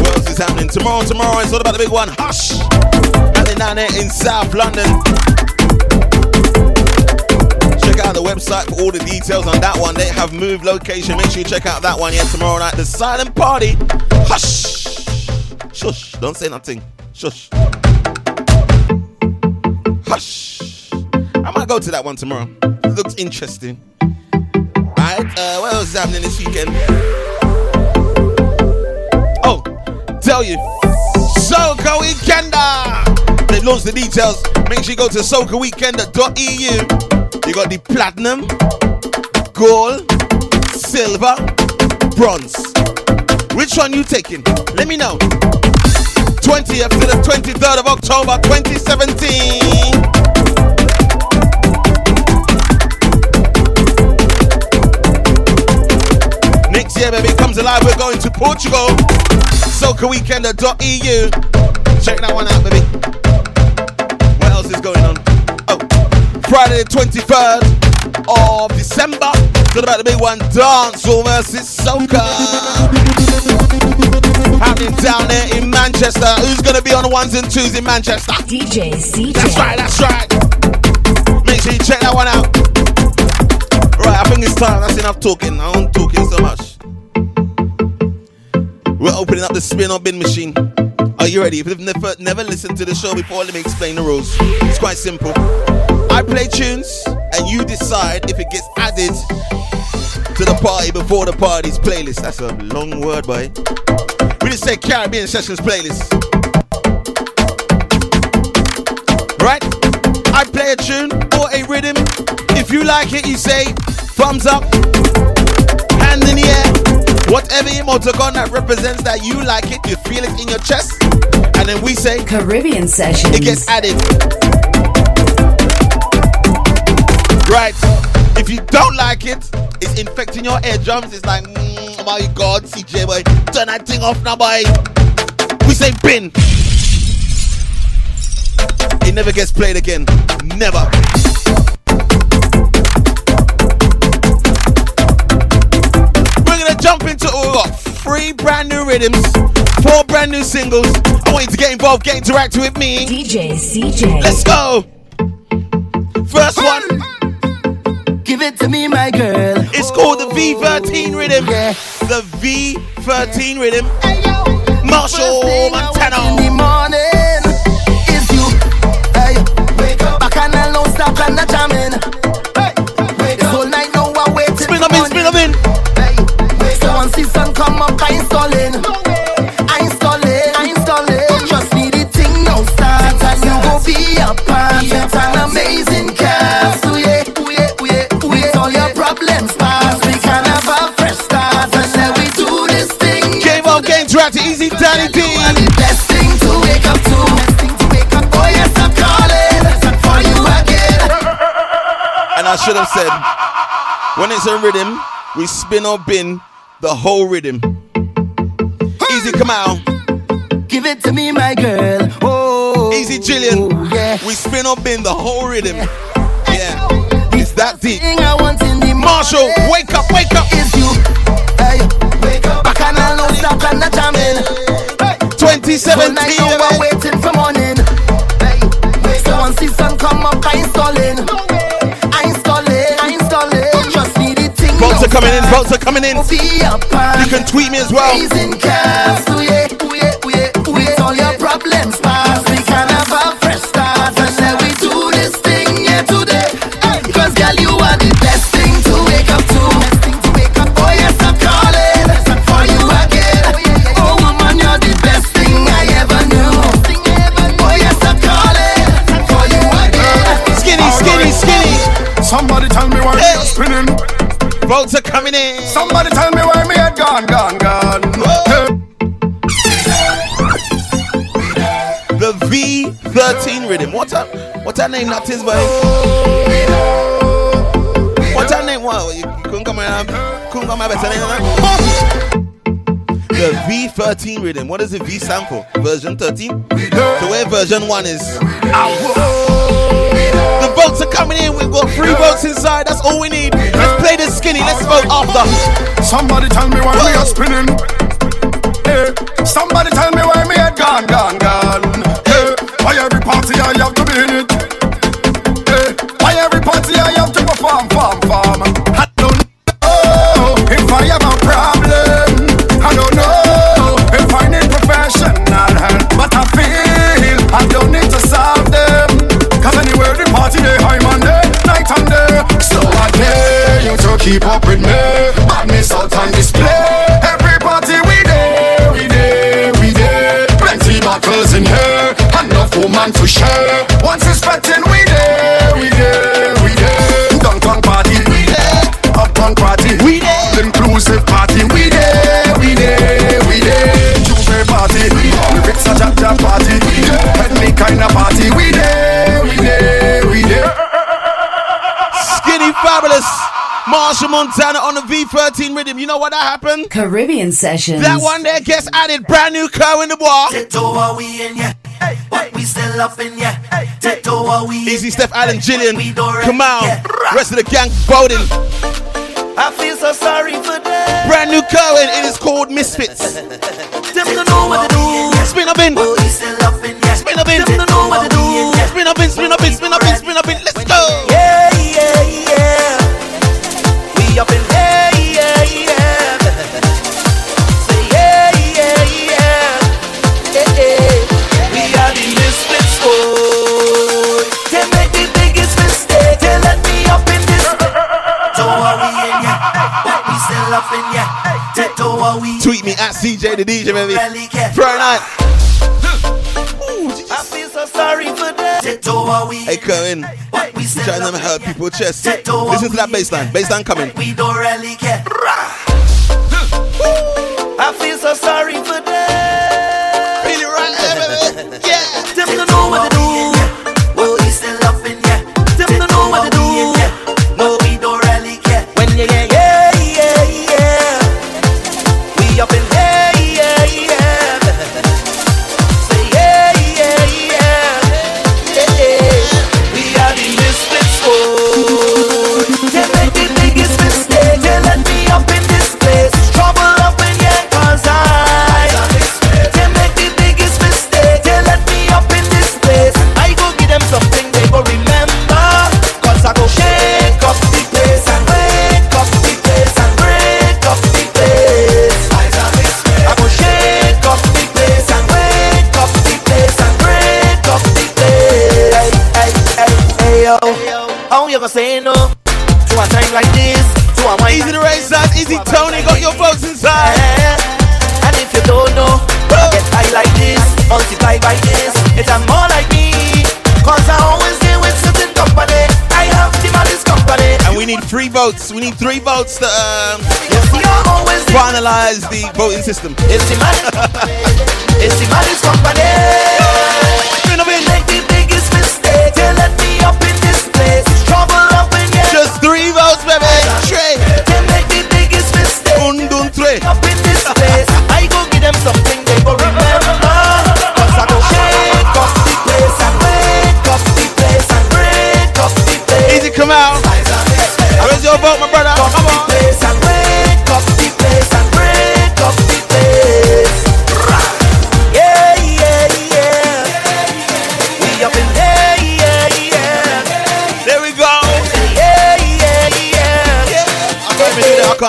[0.00, 0.68] What else is happening?
[0.68, 2.08] Tomorrow, tomorrow, it's all about the big one.
[2.18, 2.58] Hush!
[3.36, 5.31] And down there in South London.
[7.92, 9.94] Check out the website for all the details on that one.
[9.94, 11.14] They have moved location.
[11.18, 12.14] Make sure you check out that one.
[12.14, 13.76] Yeah, tomorrow night, the silent party.
[14.12, 15.04] Hush!
[15.74, 16.12] Shush!
[16.12, 16.80] Don't say nothing.
[17.12, 17.50] Shush.
[20.06, 20.90] Hush!
[21.34, 22.48] I might go to that one tomorrow.
[22.62, 23.78] It looks interesting.
[24.00, 26.70] Alright, uh, what else is happening this weekend?
[29.44, 29.62] Oh,
[30.22, 30.56] tell you,
[31.36, 33.48] Soca Weekender!
[33.48, 34.42] They've launched the details.
[34.70, 37.11] Make sure you go to socaweekender.eu.
[37.44, 38.46] You got the platinum,
[39.52, 40.06] gold,
[40.70, 41.34] silver,
[42.14, 42.54] bronze.
[43.56, 44.44] Which one you taking?
[44.76, 45.18] Let me know.
[46.38, 49.92] 20th to the 23rd of October 2017.
[56.70, 57.82] Next year, baby, comes alive.
[57.84, 58.86] We're going to Portugal.
[59.82, 61.30] SocaWeekender.eu.
[62.00, 63.21] Check that one out, baby.
[66.52, 67.64] Friday the 23rd
[68.28, 69.16] of December.
[69.72, 72.20] Talking about the big one, Dancehall versus Soca.
[74.60, 76.28] Happening down there in Manchester.
[76.44, 78.34] Who's going to be on the ones and twos in Manchester?
[78.44, 79.32] DJ CJ.
[79.32, 80.28] That's right, that's right.
[81.48, 82.44] Make sure you check that one out.
[84.04, 84.82] Right, I think it's time.
[84.82, 85.58] That's enough talking.
[85.58, 86.76] I don't talking so much.
[89.00, 90.52] We're opening up the spin or bin machine.
[91.22, 91.60] Are you ready?
[91.60, 94.34] If you've never, never listened to the show before, let me explain the rules.
[94.40, 95.32] It's quite simple.
[96.10, 99.14] I play tunes, and you decide if it gets added
[100.34, 102.22] to the party before the party's playlist.
[102.22, 103.52] That's a long word, boy.
[104.42, 106.10] We just say Caribbean Sessions playlist.
[109.40, 109.62] Right?
[110.34, 111.94] I play a tune or a rhythm.
[112.58, 113.66] If you like it, you say
[114.18, 114.64] thumbs up,
[116.02, 116.91] hand in the air.
[117.32, 121.02] Whatever emoticon that represents that you like it, you feel it in your chest.
[121.56, 123.32] And then we say Caribbean session.
[123.32, 123.96] It gets added.
[127.48, 127.72] Right.
[128.36, 129.48] If you don't like it,
[129.80, 131.14] it's infecting your eardrums.
[131.14, 134.60] It's like, mm, oh my god, CJ boy, turn that thing off now, boy.
[135.66, 136.30] We say bin.
[139.08, 140.04] It never gets played again.
[140.58, 141.31] Never.
[146.82, 149.24] Jump into all we got three brand new rhythms,
[149.82, 150.88] four brand new singles.
[151.26, 153.06] I want you to get involved, get interact with me.
[153.06, 154.20] DJ CJ.
[154.20, 154.84] Let's go.
[156.26, 158.24] First one.
[158.24, 159.58] Give it to me, my girl.
[159.72, 161.46] It's called the V13 rhythm.
[161.46, 161.72] Yeah.
[162.08, 163.86] The V13 rhythm.
[164.84, 167.21] Machel Montano.
[194.22, 195.20] On, game track to Easy Danny D.
[195.76, 197.18] Best thing to wake up to.
[197.34, 198.24] Best thing to wake up.
[198.32, 201.10] Oh yes, I'm calling for you again.
[202.38, 203.10] And I should have said,
[204.20, 205.00] when it's a rhythm,
[205.36, 206.40] we spin or bin
[206.80, 207.60] the whole rhythm.
[209.12, 209.78] Easy, come out.
[210.68, 212.08] Give it to me, my girl.
[212.22, 213.92] Oh, Easy, Jillian.
[213.92, 214.18] yeah.
[214.26, 215.76] We spin or bin the whole rhythm.
[215.76, 216.88] Yeah.
[217.34, 218.00] It's that deep.
[218.00, 220.46] Thing I want in the Marshall, wake up, wake up.
[220.52, 220.88] is you.
[221.60, 221.78] Hey,
[222.22, 222.64] wake up.
[222.64, 224.38] Back and I don't stop and I jamming.
[225.02, 226.14] Hey, 2017.
[226.14, 227.74] night I'm waiting for morning.
[228.38, 228.62] Hey,
[229.26, 231.18] so once the sun come up, I installing.
[232.14, 233.90] I installing, I installing.
[233.90, 234.78] Trust me, the thing.
[234.78, 236.22] Votes are coming in, votes are coming in.
[236.30, 237.18] Be a part.
[237.18, 238.14] You can tweet me as well.
[274.02, 274.26] What's that?
[274.66, 275.06] What's that name?
[275.06, 275.54] Not That is, boy.
[278.34, 278.82] What's that name?
[278.82, 279.14] What?
[279.14, 280.08] You couldn't come around.
[280.50, 281.22] Couldn't come better name.
[283.30, 284.66] The V13 rhythm.
[284.66, 285.64] What does the V stand for?
[285.80, 286.50] Version 13.
[286.50, 288.18] So where version one is?
[288.26, 288.42] The
[290.74, 291.54] votes are coming in.
[291.54, 292.88] We've got three votes inside.
[292.88, 293.54] That's all we need.
[293.54, 294.66] Let's play this skinny.
[294.66, 295.46] Let's vote after.
[296.02, 297.70] Somebody tell me why we are spinning.
[298.82, 299.14] Hey,
[299.46, 302.21] somebody tell me why me head gone, gone, gone.
[302.82, 304.50] Why every party I have to be in it?
[305.70, 308.62] Hey, why every party I have to perform, farm, farm?
[308.98, 309.38] I don't
[309.82, 312.26] know if I have a problem.
[312.82, 318.20] I don't know if I need professional help, but I feel I don't need to
[318.26, 319.08] solve them.
[319.62, 322.42] Cause anywhere the party they I'm on day, night and day.
[322.58, 325.21] So I dare you to keep up with me.
[333.22, 333.86] Enough woman to share.
[334.02, 337.38] Once it's sweating, we there, we there, we there.
[337.38, 338.82] Downtown party, we there.
[339.14, 340.64] Uptown party, we there.
[340.64, 344.14] Inclusive party, we there, we there, we there.
[344.26, 345.54] J'ouvert party, we there.
[345.54, 347.34] Lyrics a jack jack party, we there.
[347.38, 350.74] Ethnic kind of party, we there, we there, we there.
[352.42, 353.26] Skinny Fabulous.
[353.86, 355.98] Machel Montano on the V13 rhythm.
[355.98, 356.88] You know what that happened?
[356.88, 358.00] Caribbean Sessions.
[358.00, 359.26] That one there gets added.
[359.26, 360.50] Brand new car in the bar.
[360.50, 361.71] Tito, we in ya?
[362.92, 363.36] But we still up in
[364.68, 365.96] we Easy Steph Allen, Jillian.
[366.42, 366.84] Come on.
[367.34, 368.44] Rest of the gang voting.
[369.56, 371.28] I feel so sorry for them.
[371.28, 371.62] Brand new
[371.96, 373.34] and it is called Misfits.
[373.34, 375.44] Them don't know what to do.
[375.46, 375.96] Spin up in.
[376.28, 376.84] Still up
[402.72, 404.14] Tweet me at CJ the DJ, baby.
[404.14, 405.20] Friday night.
[407.30, 408.82] I feel so sorry for them.
[408.82, 409.56] Teto are we?
[409.56, 410.24] Hey, Cohen.
[410.74, 412.24] We still Trying to hurt people's chest.
[412.24, 413.52] Listen to that bass line.
[413.52, 414.10] Bass line coming.
[414.16, 415.22] We don't really care.
[488.32, 488.72] Votes.
[488.72, 493.14] We need three votes to um, You're always the, finalize the voting system.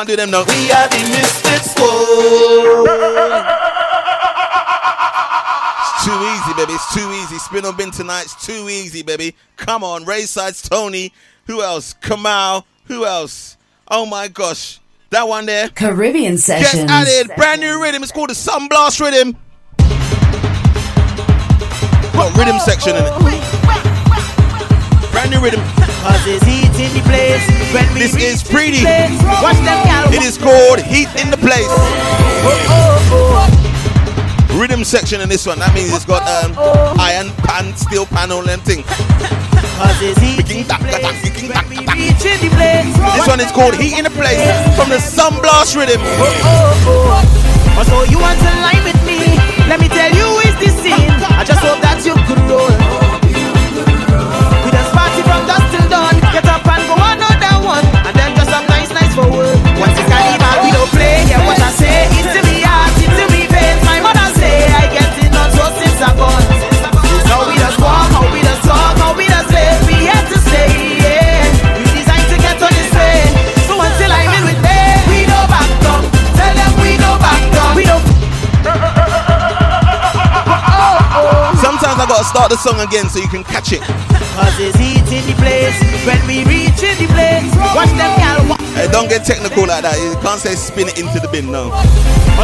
[0.05, 0.43] can't do them no.
[0.43, 1.73] We are the misfits.
[1.77, 2.83] Whoa.
[5.79, 6.73] It's too easy, baby.
[6.73, 7.37] It's too easy.
[7.39, 8.23] Spin on bin tonight.
[8.23, 9.33] It's too easy, baby.
[9.55, 10.03] Come on.
[10.05, 11.13] Ray Sides, Tony.
[11.47, 11.93] Who else?
[11.93, 12.65] Kamal.
[12.85, 13.55] Who else?
[13.87, 14.79] Oh my gosh.
[15.11, 15.69] That one there.
[15.69, 16.91] Caribbean Gets Sessions.
[16.91, 17.31] added.
[17.37, 18.03] Brand new rhythm.
[18.03, 19.37] It's called the Sunblast rhythm.
[22.13, 25.11] Got rhythm section in it.
[25.11, 25.82] Brand new rhythm.
[26.03, 28.83] Cause it's heat in the place when we This is pretty.
[28.83, 29.15] place.
[29.39, 31.71] Watch them gal It is called Heat in the Place.
[32.43, 33.47] Oh, oh,
[34.51, 34.59] oh.
[34.59, 35.59] rhythm section in this one.
[35.59, 36.51] That means it's got um,
[36.99, 38.83] iron pan, steel panel, and thing.
[43.15, 44.43] This one is called Heat in the Place
[44.75, 46.01] from the Sunblast Rhythm.
[46.03, 49.39] Oh, so you want to lie with me?
[49.71, 51.09] Let me tell you, it's the scene.
[51.31, 52.67] I just hope that you could roll.
[54.67, 55.62] We dance party from dawn.
[56.33, 56.92] Get up and go
[82.23, 83.81] Sometimes I gotta start the song again so you can catch it.
[84.33, 85.77] Cause it's the place
[86.07, 89.93] When we reach in the place Watch them gal Hey, don't get technical like that.
[89.99, 91.69] You can't say spin it into the bin, no.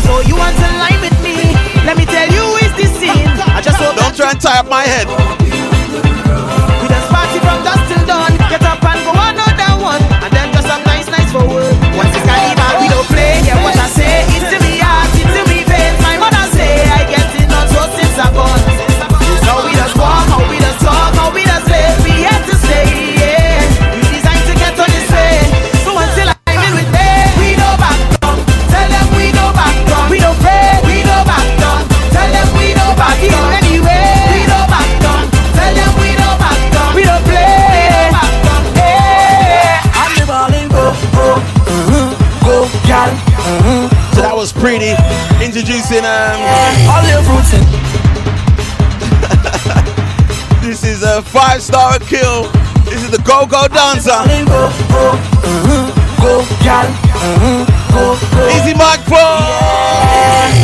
[0.06, 0.68] So you want to
[1.02, 1.56] with me
[1.88, 3.26] Let me tell you it's the scene
[3.56, 5.08] I just hope Don't try and tie up my head.
[5.40, 10.54] We dance party from dusk till dawn Get up and go another one And then
[10.54, 11.79] just some nice, nice for
[51.70, 52.50] Star Akil.
[52.82, 54.10] This is the Go Go Dancer.
[54.10, 57.62] Go, go, uh-huh, go, gal, uh-huh,
[57.94, 58.42] go, go.
[58.58, 59.22] Easy Mike Pro.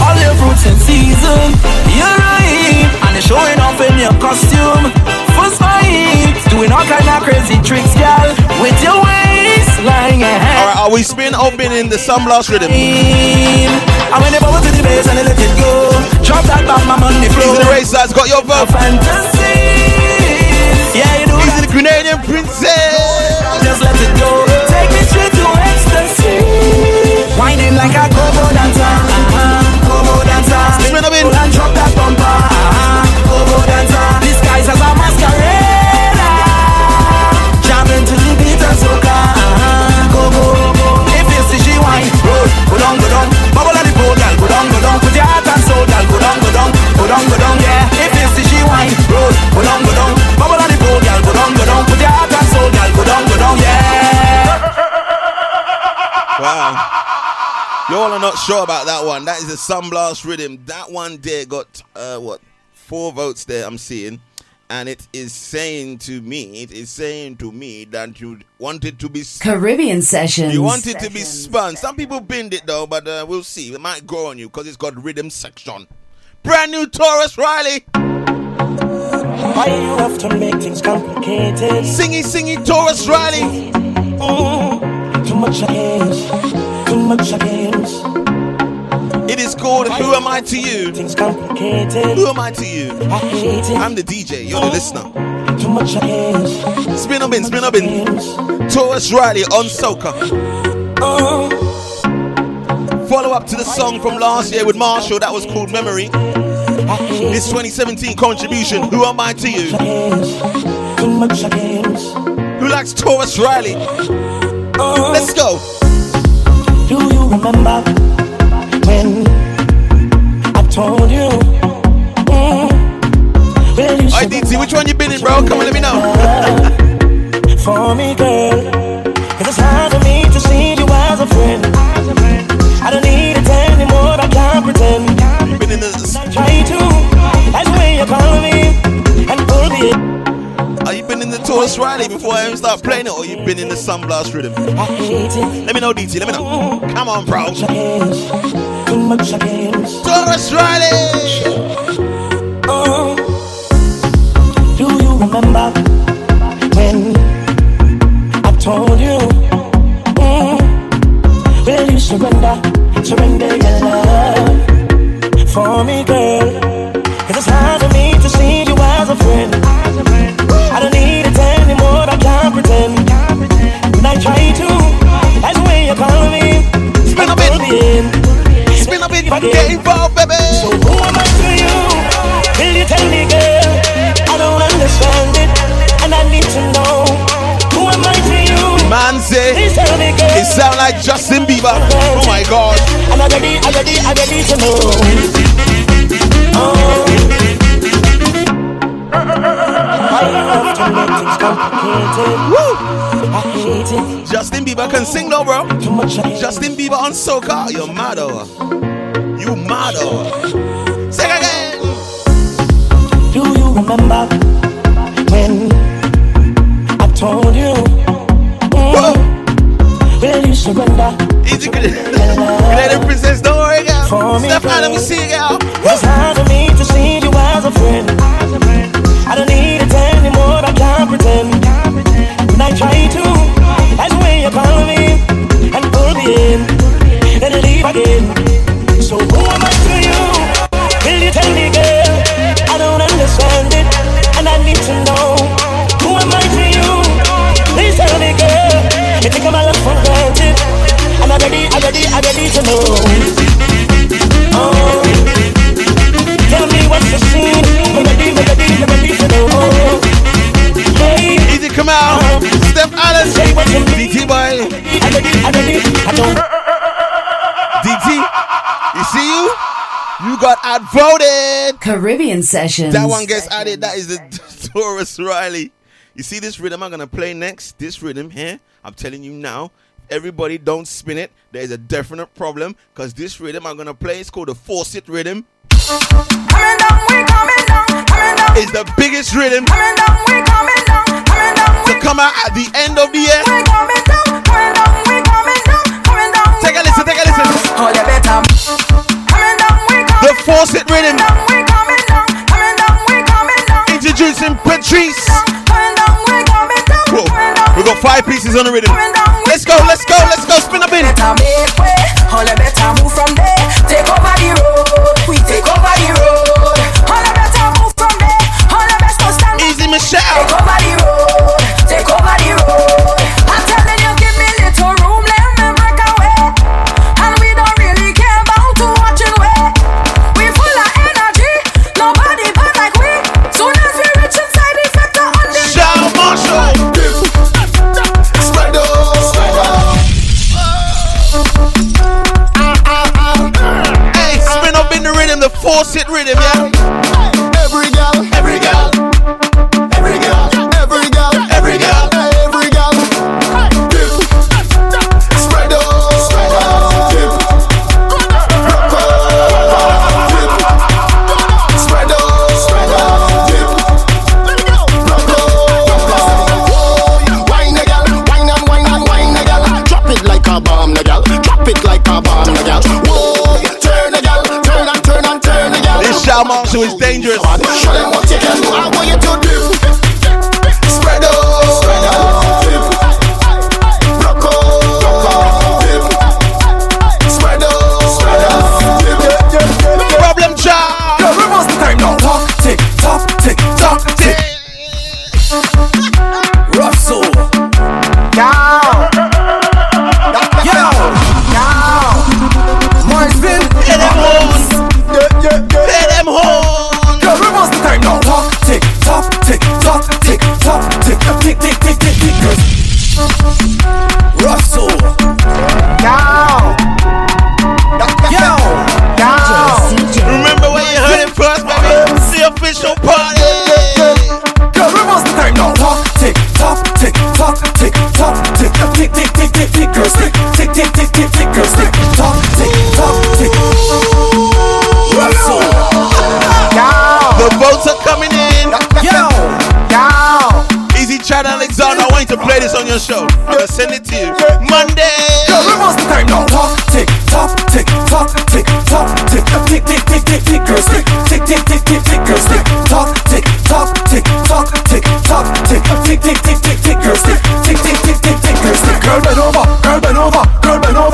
[0.02, 1.54] All your fruits in season,
[1.94, 4.90] you're right, and you're showing off in your costume.
[5.38, 8.26] First fight, doing all kind of crazy tricks, gal,
[8.58, 10.26] with your waistline.
[10.26, 10.42] Yeah.
[10.42, 12.74] Alright, are we spin open in the Sunblast rhythm?
[12.74, 15.94] And when they bubble to the bass and they let it go,
[16.26, 17.54] drop that back, my money flow.
[17.54, 18.74] Easy the race side's got your vote.
[18.74, 19.95] Fantasy,
[21.76, 22.72] Grenadian Princess.
[23.60, 24.48] Just let it go.
[24.72, 26.40] Take me straight to ecstasy.
[27.36, 28.80] Whining like a go-go dancer.
[28.80, 29.60] Uh-huh.
[29.84, 30.56] Go-go dancer.
[30.80, 31.28] Spin a bit.
[31.28, 32.24] And drop that bumper.
[32.24, 33.04] Uh-huh.
[33.28, 34.08] Go-go dancer.
[34.24, 36.16] Disguise as a masquerade.
[37.60, 39.12] Jamming to the beat and soca.
[39.36, 40.16] Uh-huh.
[40.16, 40.72] Go-go.
[41.12, 43.28] If you see she whine, roll, go down, go down.
[43.52, 44.96] Bubble on the pole, girl, go down, go down.
[45.04, 47.56] Put your heart and soul, girl, go down, go down, go down, go down.
[47.60, 48.08] Yeah.
[48.08, 50.16] If you see she whine, roll, go down, go down.
[50.40, 50.55] Bubble
[52.66, 53.58] your heart and soul, girl, go down, go down.
[53.58, 54.66] Yeah.
[56.40, 56.92] Wow.
[57.90, 59.26] Y'all are not sure about that one.
[59.26, 60.60] That is a Sunblast rhythm.
[60.66, 62.42] That one there got uh what
[62.74, 64.20] four votes there I'm seeing.
[64.68, 69.10] And it is saying to me, it is saying to me that you wanted to
[69.10, 70.52] be Caribbean Sessions.
[70.52, 71.76] You want it to be spun.
[71.76, 73.72] Some people binned it though, but uh, we'll see.
[73.72, 75.88] It might grow on you because it's got rhythm section.
[76.42, 77.86] Brand new Tarrus Riley.
[79.54, 81.84] Why you have to make things complicated?
[81.86, 83.72] Singy, singy Tarrus Riley.
[83.72, 86.26] Mm, too much games,
[86.90, 88.02] too much games.
[89.32, 90.92] It is called Who Am I to You?
[90.92, 92.18] Things complicated.
[92.18, 92.92] Who am I to you?
[93.04, 93.78] I hate it.
[93.78, 95.04] I'm the DJ, you're the listener.
[95.60, 96.52] Too much games.
[97.00, 98.06] Spin up in, spin up in.
[98.68, 100.12] Tarrus Riley on Soca.
[101.02, 101.50] Oh.
[103.08, 106.10] Follow up to the song from last year with Marshall that was called Memory.
[106.76, 109.70] This 2017 contribution, Who Am I to You?
[110.98, 112.12] Too much games.
[112.60, 113.76] Who likes Tarrus Riley?
[114.76, 115.58] Let's go.
[116.90, 117.82] Do you remember
[118.86, 119.26] when
[120.56, 121.30] I told you?
[122.28, 122.72] Mm,
[124.12, 125.46] Alright, DT, which one you been in, bro?
[125.48, 126.02] Come on, let me know.
[127.64, 129.04] for me, girl.
[129.40, 131.75] It's hard for me to see you as a friend.
[136.36, 136.78] Try to,
[137.54, 138.76] that's way you call me
[139.32, 139.92] and pull me.
[140.86, 143.38] Are you been in the Tarrus Riley before I even start playing it, or you
[143.46, 144.54] been in the Sunblast rhythm?
[144.78, 145.66] I hate it.
[145.66, 146.20] Let me know, DT.
[146.20, 146.82] Let me know.
[146.94, 147.54] Come on, bro.
[147.54, 150.02] Too much games.
[150.04, 150.92] Tarrus Riley.
[152.68, 153.16] Oh,
[154.78, 155.72] do you remember
[156.76, 157.16] when
[158.44, 159.20] I told you?
[160.20, 160.60] Mm,
[161.66, 164.75] will you surrender, surrender your love
[165.56, 166.52] for me, girl.
[167.32, 169.56] Cause it's hard for me to see you as a friend.
[170.76, 173.00] I don't need it anymore, I can't pretend.
[173.96, 174.68] When I try to,
[175.40, 176.60] that's the way you call me.
[177.08, 177.56] Spin a bit,
[178.84, 180.36] spin a bit, get involved, baby.
[180.60, 181.76] So who am I to you?
[182.60, 183.72] Will you tell me, girl?
[184.28, 185.50] I don't understand it,
[186.04, 187.08] and I need to know.
[187.80, 188.90] Who am I to you?
[188.92, 191.80] Man say, it sound like Justin Bieber.
[191.96, 192.76] Oh my God.
[193.08, 195.45] I'm ready, I'm ready, I'm ready to know
[204.96, 205.68] can sing though, bro.
[206.40, 207.70] Justin Bieber on soca.
[207.72, 208.46] You're mad oh.
[209.38, 211.12] You mad oh.
[211.12, 211.82] Sing again.
[213.34, 214.28] Do you remember
[215.32, 215.72] when
[217.02, 217.74] I told you?
[218.72, 221.12] Mm, will you surrender?
[221.46, 223.95] Easy, let princess don't worry, girl.
[224.16, 225.60] For me, Step out, let me see, girl.
[225.84, 228.08] It's hard for me to see you as a friend.
[229.28, 231.52] I don't need it anymore, I can't pretend.
[231.60, 233.24] And I try to,
[234.00, 235.20] that's when you call me
[235.68, 236.60] and pull me in,
[237.44, 238.24] then leave again.
[239.04, 240.22] So who am I to you?
[241.04, 242.16] Will you tell me, girl?
[242.72, 243.88] I don't understand it,
[244.40, 245.36] and I need to know.
[246.08, 246.92] Who am I to you?
[247.76, 248.80] Please tell me, girl.
[249.20, 250.56] You think I'm a love for granted,
[251.20, 253.45] and I'm ready, I'm ready, I'm ready to know.
[260.96, 262.42] Hey, Easy, come out.
[262.72, 263.28] Steph Allen.
[263.32, 264.10] Say what you mean.
[264.12, 264.68] DT boy.
[265.02, 265.80] I'm ready, I'm ready.
[266.06, 266.38] I don't.
[267.86, 268.08] DT.
[268.98, 269.54] You see you?
[270.30, 271.80] You got outvoted.
[271.82, 272.94] Caribbean Sessions.
[272.94, 273.82] That one gets added.
[273.82, 274.16] That is the
[274.74, 275.72] Tarrus Riley.
[276.16, 277.78] You see this rhythm I'm gonna play next?
[277.78, 279.72] This rhythm here, I'm telling you now.
[280.10, 281.32] Everybody don't spin it.
[281.52, 284.96] There is a definite problem because this rhythm I'm gonna play is called the Force
[284.96, 285.46] It rhythm.
[285.86, 285.94] We.
[288.58, 291.86] It's the biggest rhythm Coming down, we coming down, coming down.
[291.86, 293.42] to come out at the end of the year.
[293.46, 296.50] We coming down, coming down, we coming down, coming down.
[296.64, 297.46] Take a listen, take a listen.
[297.78, 298.42] Oh, you better.
[299.30, 301.22] Coming down, we coming The Force It rhythm.
[301.22, 303.86] down, we coming down, coming down, we coming down.
[303.94, 305.22] Introducing Patrice.
[305.70, 307.30] Coming down, we coming down, Whoa.
[307.78, 308.90] We got five pieces on the rhythm.
[308.90, 309.06] We
[309.46, 310.58] Let's go, let's go, let's go.
[310.64, 311.06] Spin a bit.
[345.86, 346.55] Faucet rhythm, yeah.
[376.36, 378.15] This Shal Marshall is dangerous.
[411.60, 412.05] Tick, tick, tick,
[443.00, 443.28] show.
[443.44, 444.32] I'm gonna send it to you.
[444.72, 445.20] Monday.
[445.52, 446.46] We must the time now.
[446.48, 450.88] Talk, tick, tock, tick, tock, tick, tock, tick, tick, tick, tick, tick, tick, girls.
[450.88, 452.46] Tick, tick, tick, tick, tick, tick, girls.
[452.48, 457.18] Tick, tock, tick, tock, tick, tock, tick, tick, tick, tick, tick, tick, tick.
[457.26, 458.56] Tick, tick, tick, tick, tick, tick.
[458.64, 461.05] Tick, girl, bend over, girl, bend over, girl, bend over,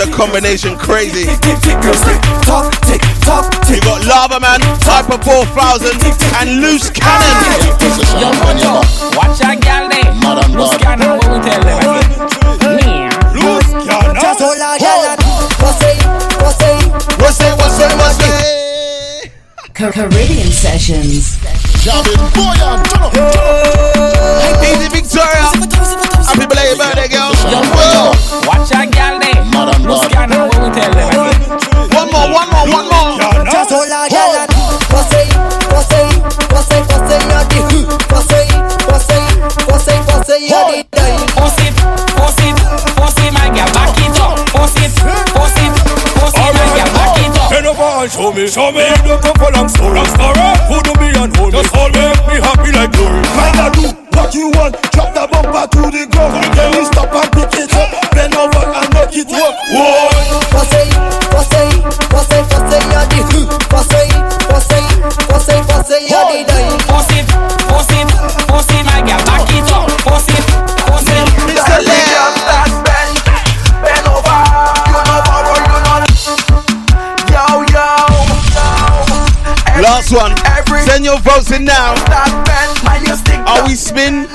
[0.00, 1.28] the combination crazy.
[3.68, 5.92] You got Lava Man, Hypa 4000,
[6.40, 7.36] and Loose Cannon.
[9.12, 9.60] Watch that.
[10.56, 13.12] Loose Cannon, we tell them again.
[13.36, 14.16] Loose Cannon.
[14.16, 14.80] Just hold on.
[15.60, 15.84] What's?
[16.40, 16.64] What's?
[17.20, 17.44] What's?
[17.60, 17.84] What's?
[18.00, 18.24] What's?
[19.74, 21.36] Caribbean Sessions.
[24.60, 25.44] Hey, Victoria.
[26.24, 27.32] Happy belated birthday, girl.
[28.46, 28.89] Watch that
[29.60, 29.80] gal there.
[29.84, 31.08] Who's scanning what we tell them?
[31.92, 33.44] One more, one more, one more.
[33.44, 34.50] Just hold on, girl, and
[34.90, 35.24] Pussy,
[35.70, 36.02] pussy,
[36.50, 37.60] pussy, pussy, you're the
[38.10, 38.42] Pussy,
[38.88, 39.20] pussy,
[39.68, 41.74] pussy, pussy, you're the die Force it,
[42.16, 42.56] force it,
[42.96, 44.38] force it, my girl, back it up.
[44.50, 44.90] Force it,
[45.30, 45.72] force it,
[46.56, 47.50] my girl, back it up.
[47.50, 48.82] Bend over and show me, show me.
[48.82, 50.42] You don't come for long story, long story.
[50.70, 51.62] Who do me and hold me?
[51.62, 52.92] Just hold me, make me happy like
[80.12, 80.34] One.
[80.44, 81.94] Every- Send your votes in now.
[82.10, 84.26] That bend, mind your stick Are we spin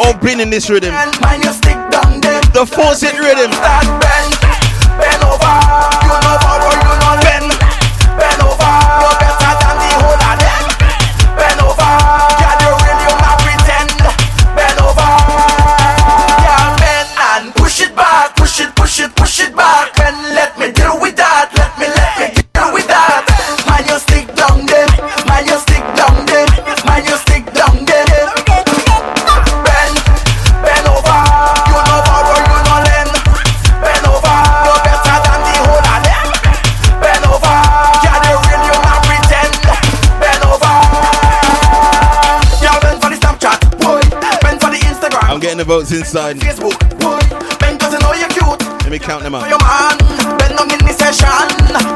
[0.00, 0.90] or in this rhythm?
[0.94, 1.76] bend, mind your stick.
[2.54, 3.50] The force it rhythm.
[45.68, 46.36] Votes inside.
[46.40, 47.20] Facebook, boy.
[47.76, 48.60] 'cause you know you're cute.
[48.82, 49.44] Let me count them up.
[49.52, 49.98] your man.
[50.40, 51.28] Bend down in the session.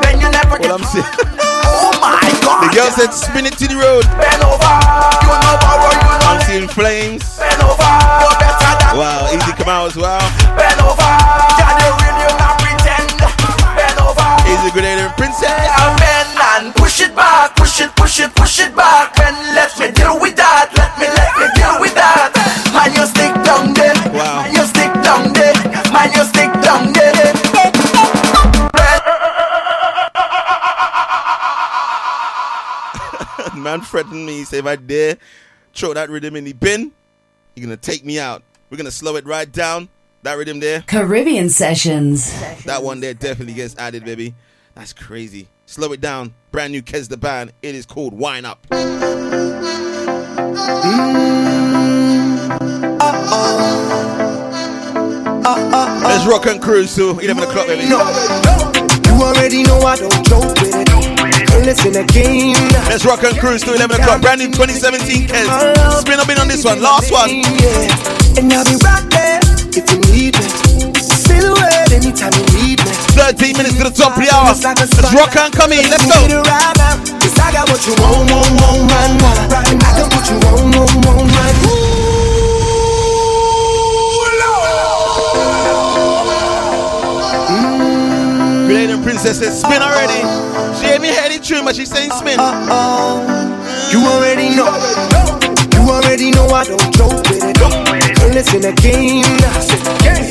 [0.02, 0.68] Bend you never get.
[0.68, 0.84] Well, I'm.
[1.74, 2.68] Oh my God.
[2.68, 4.04] The girl said spin it to the road.
[4.20, 4.72] Bend over.
[5.24, 7.24] You know borrow, you know I'm seeing flames.
[7.40, 7.90] Bend over.
[8.20, 8.98] You're better than.
[9.00, 10.20] Wow, easy come out as well.
[10.52, 11.10] Bend over.
[11.56, 13.08] Yeah, the real, you not pretend.
[13.72, 14.26] Bend over.
[14.52, 15.48] Easy grenade and princess.
[15.48, 19.72] Yeah, bend and push it back, push it, push it, push it back, and let
[19.80, 20.61] me deal with that.
[34.52, 35.16] Say if I dare
[35.72, 36.92] throw that rhythm in the bin,
[37.54, 38.42] you're gonna take me out.
[38.68, 39.88] We're gonna slow it right down.
[40.24, 42.38] That rhythm there, Caribbean Sessions.
[42.64, 44.34] that one there definitely gets added, baby.
[44.74, 45.48] That's crazy.
[45.64, 46.34] Slow it down.
[46.50, 47.54] Brand new Kes the band.
[47.62, 48.66] It is called Wine Up.
[48.68, 49.02] Mm.
[56.02, 57.86] Let's rock and cruise to 11 o'clock, baby.
[57.86, 57.96] You
[59.22, 60.61] already know I don't joke
[61.62, 62.54] with it And listen again
[62.88, 64.20] Let's rock and cruise to 11 o'clock.
[64.20, 66.00] Brand new 2017 Kes.
[66.00, 66.82] Spin up in on this one.
[66.82, 67.30] Last one.
[67.30, 68.38] Yeah.
[68.38, 69.40] And I'll be right there
[69.72, 70.46] if you need me
[71.00, 74.52] Silhouette anytime you need me 13 minutes to the top of the hour.
[74.52, 75.88] Let's rock and come in.
[75.88, 76.18] Let's go.
[76.26, 79.90] it right now, Cause I got what you want, want, want right now And I
[79.96, 81.52] can put you on, on, on right
[88.72, 90.22] Grenade and Princess says spin already.
[90.82, 92.42] She ain't me headed tune, but she's saying spin.
[93.94, 94.66] You already know.
[95.78, 97.54] You already know I don't joke with it.
[98.18, 99.22] And listen again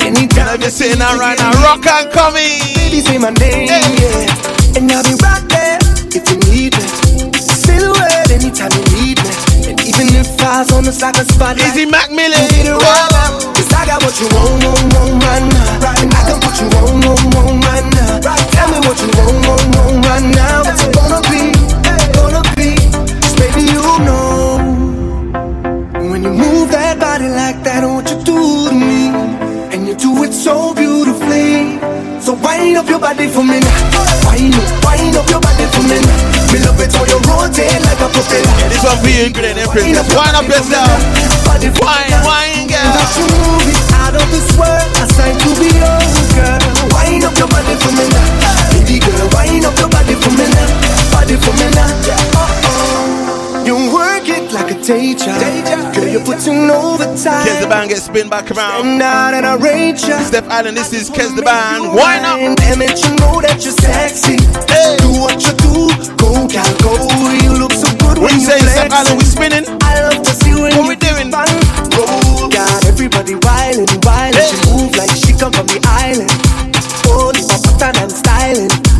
[0.04, 2.60] Anytime you're sitting down right now, rock and come in.
[2.76, 4.76] Baby say my name, yeah.
[4.76, 5.78] And I'll be right there
[6.12, 7.32] if you need me.
[7.40, 9.72] Silhouette anytime you need me.
[9.72, 12.44] And even if I was on the side of spotlight Easy Macmillan.
[12.52, 12.68] Need
[13.74, 16.00] I got what you want, want, want right now.
[16.00, 18.20] And I can put you on, on, on right now.
[18.20, 20.62] Tell me what you want, want, want right now.
[20.66, 21.42] What's it gonna be,
[22.16, 22.70] gonna be?
[23.22, 24.72] Cause baby you know.
[26.10, 29.08] When you move that body like that What you do to me?
[29.72, 31.78] And you do it so beautifully.
[32.20, 34.30] So wind up your body for me now.
[34.30, 37.80] Wind up, wind up your body for me now Me love it how you rotate
[37.88, 40.04] like a propeller Yeah, this one for you, and Princess.
[40.12, 41.00] Wind up yourself.
[41.80, 42.92] Wine, wine, girl.
[42.92, 46.60] That you move it out of this world Assigned to be yours, girl
[46.92, 48.28] Wind up your body for me now
[48.76, 50.68] Baby girl, wind up your body for me now
[51.14, 53.64] Body for me now Uh-oh.
[53.64, 54.11] You work
[54.88, 57.46] it like a day job Girl, you're putting overtime.
[57.46, 58.82] Kes the band gets spin back around.
[58.82, 60.18] Stand out and I rate ya.
[60.22, 61.94] Steph Allen, this is Kes the band.
[61.94, 62.58] Why not?
[62.58, 64.36] Damn it, you know that you're sexy.
[64.98, 66.94] Do what you do, go gal, go.
[67.46, 68.90] You look so good when you saying, flex.
[68.90, 69.66] Steph We spinning?
[69.82, 71.30] I love to see when What we doing?
[71.30, 71.48] fun
[71.94, 76.30] Roll, got everybody wildin', wildin' She move like she come from the island.
[77.06, 77.42] Oh, the
[77.78, 78.91] pattern and styling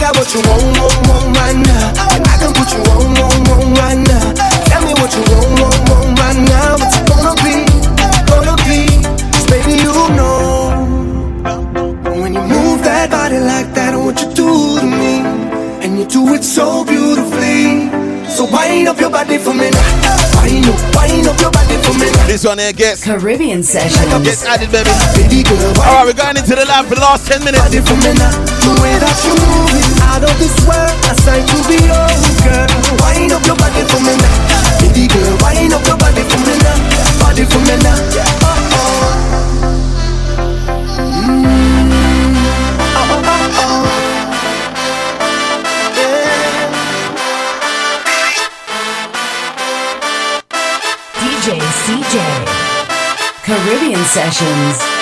[0.00, 2.16] got what you want, want, want right now.
[2.16, 4.32] And I can put you on, on, on right now.
[4.72, 6.80] Tell me what you want, want, want right now.
[6.80, 7.56] What you gonna be,
[8.24, 8.80] gonna be?
[9.32, 10.88] Cause baby, you know.
[12.16, 15.20] When you move that body like that, what you do to me.
[15.84, 17.92] And you do it so beautifully.
[18.34, 20.40] So wind up your body for me now.
[20.40, 21.89] Wind up, wind up your body for me.
[22.30, 24.06] This one here gets Caribbean session.
[24.22, 24.86] Gets added, baby.
[24.86, 27.58] Alright, we're going into the lab for the last 10 minutes.
[27.74, 27.82] The
[28.78, 32.70] way that you moving out of this world, I signed to be yours, girl.
[33.02, 34.78] Wind up your body for me now.
[34.78, 35.42] Baby girl,
[35.74, 36.78] up your body for me now.
[37.18, 38.39] Body for me now.
[53.50, 54.99] Caribbean Sessions.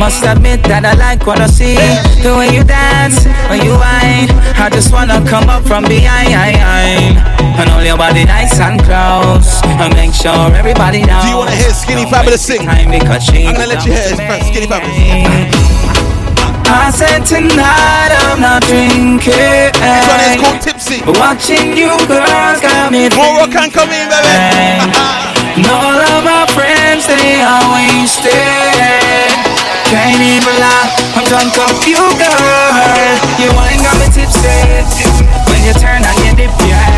[0.00, 1.76] Must admit that I like what I see.
[2.24, 7.20] The way you dance, when you whine, I just wanna come up from behind.
[7.60, 9.60] And all your body nice and close.
[9.76, 11.20] And make sure everybody knows.
[11.20, 12.64] Do you wanna hear Skinny Fabulous sing?
[12.64, 14.96] I'm gonna let you hear Skinny Fabulous.
[16.64, 19.20] I said tonight I'm not drinking.
[19.36, 21.04] This one is called Tipsy.
[21.20, 24.96] Watching you girls got me More rock can come in, baby.
[25.68, 29.29] all of my friends, they are wasted.
[29.90, 30.86] Can't even lie,
[31.18, 33.18] I'm drunk off you, girl.
[33.42, 34.46] You ain't got me tipsy
[35.50, 36.89] when you turn on your dip, yeah.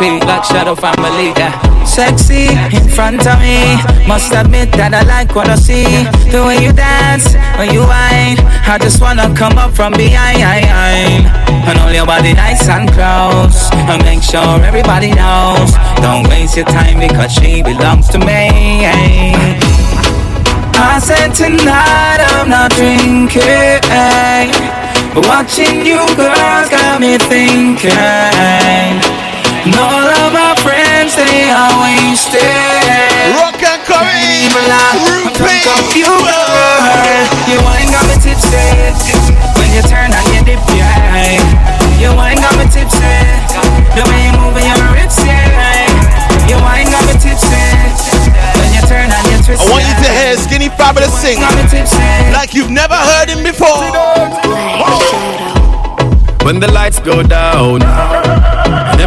[0.00, 1.28] pretty black shadow family.
[1.36, 1.52] Yeah.
[1.84, 3.76] Sexy in front of me,
[4.08, 6.08] must admit that I like what I see.
[6.32, 10.40] The way you dance, when you whine, I just wanna come up from behind.
[11.68, 15.76] And all your body nice and close, and make sure everybody knows.
[16.00, 18.88] Don't waste your time because she belongs to me.
[20.80, 23.84] I said tonight I'm not drinking.
[25.12, 29.19] But watching you girls got me thinking
[29.60, 32.40] and all of my friends, they are wasted.
[33.36, 34.48] Rock and curry.
[35.04, 35.60] Rupee.
[35.92, 36.80] You girl,
[37.44, 38.56] you ain't got me tipsy.
[39.60, 41.36] When you turn on your dip, yeah.
[42.00, 43.04] You ain't got me tipsy.
[43.92, 45.84] The way you move your hips, yeah.
[46.48, 47.60] You ain't got me tipsy.
[48.56, 51.38] When you turn on your twist, I want you to hear Skinny Fabulous sing
[52.32, 53.92] like you've never heard him before.
[56.44, 58.89] When the lights go down and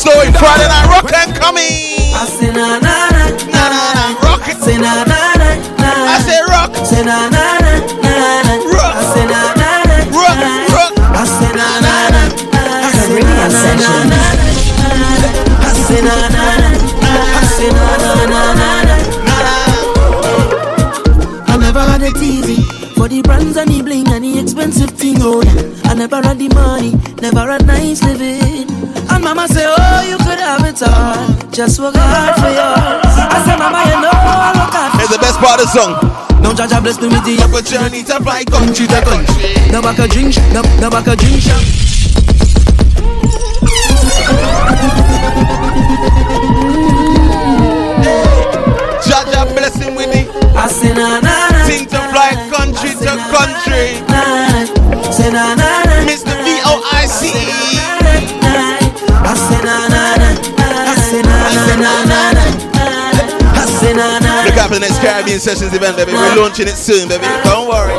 [0.00, 0.32] Gonna tell you a story.
[0.32, 2.14] Friday night rock and coming.
[2.14, 4.42] I say na na na na na na rock.
[4.48, 5.90] I Say na na na na.
[6.08, 6.70] I say rock.
[6.86, 8.12] Say na na na na
[8.46, 8.54] na.
[8.72, 8.94] Rock.
[8.96, 10.38] I say na na na rock.
[10.72, 10.92] Rock.
[11.12, 12.22] I say na na na.
[12.52, 14.20] I say na na na na.
[15.60, 16.68] I say na na na.
[17.00, 17.10] na.
[17.10, 18.96] I say na na na na na.
[21.46, 22.62] I never had it easy.
[22.96, 25.90] For the brands and the bling and the expensive thing, oh yeah.
[25.90, 28.59] I never had the money, never had nice living.
[29.30, 31.50] Mama say, oh, you could have it all.
[31.52, 33.14] Just work hard for yours.
[33.14, 35.94] I say, mama, you know I work hard Here's the best part of the song.
[36.42, 39.54] Now Jaja bless me with the opportunity to fly country to country.
[39.70, 41.62] Now back a drink, now, now back a drink shop.
[49.06, 50.26] Jaja bless him with the
[50.58, 51.64] I say na na na.
[51.70, 54.02] Sing to fly country to country.
[55.14, 56.02] Say na na na.
[56.02, 56.34] Mr.
[56.42, 57.30] V-O-I-C.
[58.42, 58.79] I
[59.34, 60.30] say na na na.
[60.58, 62.44] I say na na na na na.
[63.54, 64.44] I say na na.
[64.44, 66.12] Look out for the next Caribbean Sessions event, baby.
[66.12, 67.24] We're launching it soon, baby.
[67.44, 67.94] Don't worry.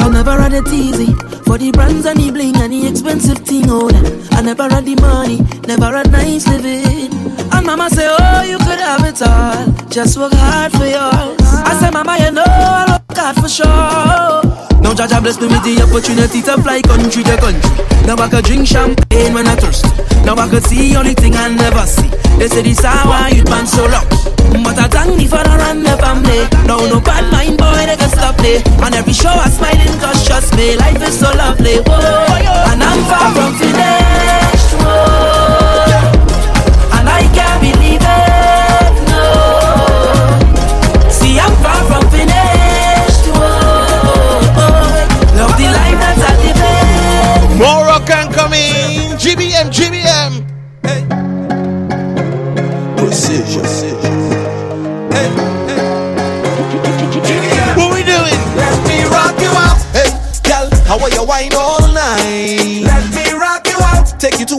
[0.00, 1.12] I never had it easy
[1.44, 3.64] for the brands and the bling and the expensive thing.
[3.68, 4.28] Oh, that.
[4.32, 7.12] I never had the money, never had nice living.
[7.52, 9.72] And mama say, Oh, you could have it all.
[9.90, 11.40] Just work hard for yours.
[11.42, 14.47] I say, Mama, you know I work hard for sure.
[14.80, 17.72] Now Jaja bless me with the opportunity to fly country to country.
[18.06, 19.84] Now I could drink champagne when I thirst.
[20.24, 22.08] Now I could see only thing I never see.
[22.38, 24.16] They say this hour you'd man so lucky.
[24.64, 26.40] But I thank the run the family.
[26.66, 28.62] Now no bad mind boy they can stop me.
[28.80, 31.82] On every show I smiling cause trust me, life is so lovely.
[31.84, 32.72] Whoa.
[32.72, 34.72] And I'm far from finished.
[34.80, 35.27] Whoa.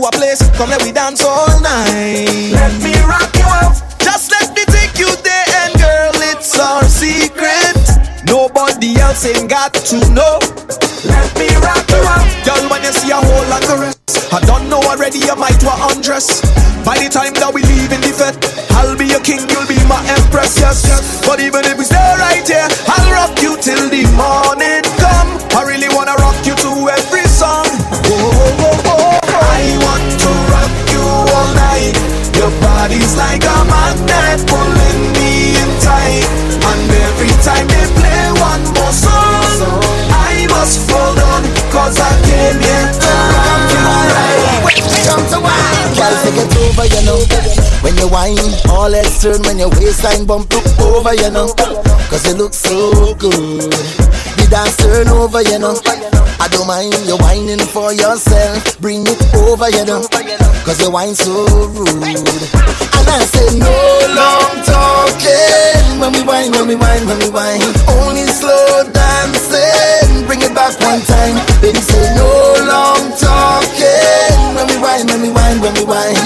[0.10, 2.52] A place, come let we dance all night.
[2.54, 3.76] Let me rock you out.
[4.02, 7.78] Just let me take you there, and girl, it's our secret.
[8.26, 10.40] Nobody else ain't got to know.
[11.06, 12.28] Let me rock you out.
[12.46, 15.62] Girl, when you see a whole lot of rest, I don't know already, you might
[15.64, 16.42] want undress.
[16.86, 18.40] By the time that we leave in the fete,
[18.72, 21.22] I'll be your king, you'll be my empress, yes, yes.
[21.28, 21.99] But even if we stay
[33.00, 36.28] Body's like a magnet pulling me in tight.
[36.68, 39.80] And every time they play one more song,
[40.12, 41.44] I must fall down.
[41.72, 44.84] Cause I came here to rock you right.
[45.08, 47.24] Come to wine, girl, it over, you know.
[47.84, 48.36] When you whine,
[48.70, 51.54] all heads turn when your waistline bump look over, you know.
[52.12, 53.74] Cause it looks so good.
[54.50, 55.78] Dance turn over, you know.
[56.42, 58.80] I don't mind you whining for yourself.
[58.82, 60.02] Bring it over, you know.
[60.66, 61.46] Cause you whine so
[61.78, 61.88] rude.
[61.88, 63.70] And I say no
[64.18, 66.00] long talking.
[66.02, 67.62] When we whine, when we whine, when we whine.
[68.02, 70.26] Only slow dancing.
[70.26, 71.38] Bring it back one time.
[71.62, 72.30] Baby say no
[72.66, 74.38] long talking.
[74.58, 76.18] When we whine, when we whine, when we whine.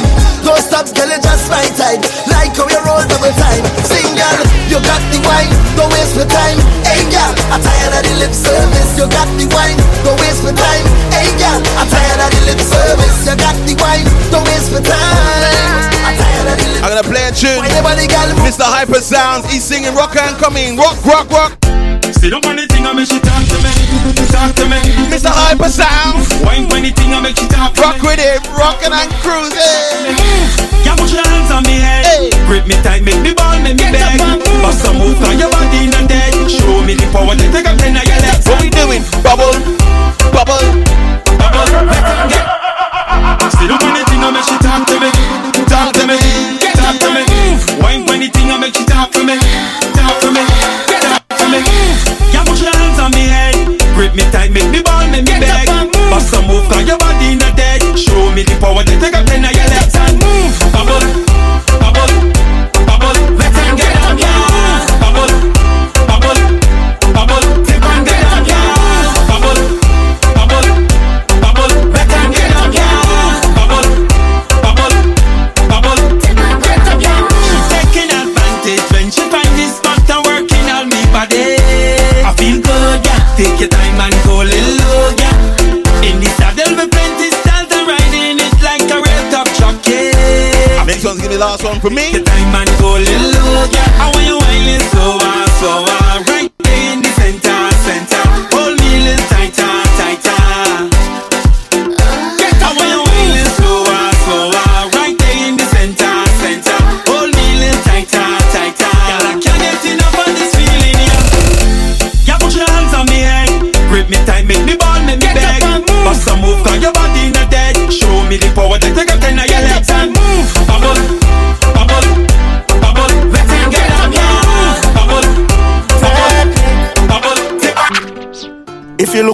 [0.48, 2.00] Don't stop, girl, just my type.
[2.32, 3.64] Like how you roll double time.
[3.84, 4.40] Sing, girl,
[4.70, 5.52] you got the wine.
[5.76, 6.60] Don't waste my time.
[6.86, 8.92] Hey, girl, I'm tired of the lip service.
[8.98, 9.80] You got the wine.
[10.04, 10.86] Don't waste my time.
[11.12, 13.18] Hey, girl, I'm tired of the lip service.
[13.28, 14.08] You got the wine.
[14.32, 15.43] Don't waste my time.
[16.94, 17.58] Gonna play a tune.
[17.58, 18.62] Why nobody got Mr.
[18.62, 20.78] Hyper Sounds, he's singing rock and coming.
[20.78, 21.58] Rock, rock, rock.
[22.22, 23.74] Sit up on the thing and make she talk to me.
[24.30, 24.78] Talk to me.
[25.10, 25.34] Mr.
[25.34, 26.30] Hyper Sounds.
[26.46, 30.14] Wine when the thing and make she talk to Rock with it, rocking and cruising.
[30.86, 32.30] Yeah, put your hands on me head.
[32.46, 34.22] Grip me tight, make me ball, make me beg.
[34.62, 36.30] Bust some move on your body in the dead.
[36.46, 38.46] Show me the power to take a ten of your legs.
[38.46, 39.02] What we doing?
[39.26, 39.58] Bubble,
[40.30, 40.62] bubble,
[48.24, 49.36] Wine when the thing and make you talk for me.
[49.96, 50.44] Talk for me.
[51.02, 51.60] Talk for me.
[52.32, 53.56] Yeah, put your hands on me head.
[53.96, 54.93] Grip me tight, make me ball,
[91.44, 92.04] last one for me.
[92.04, 93.93] Take your time and go little yeah.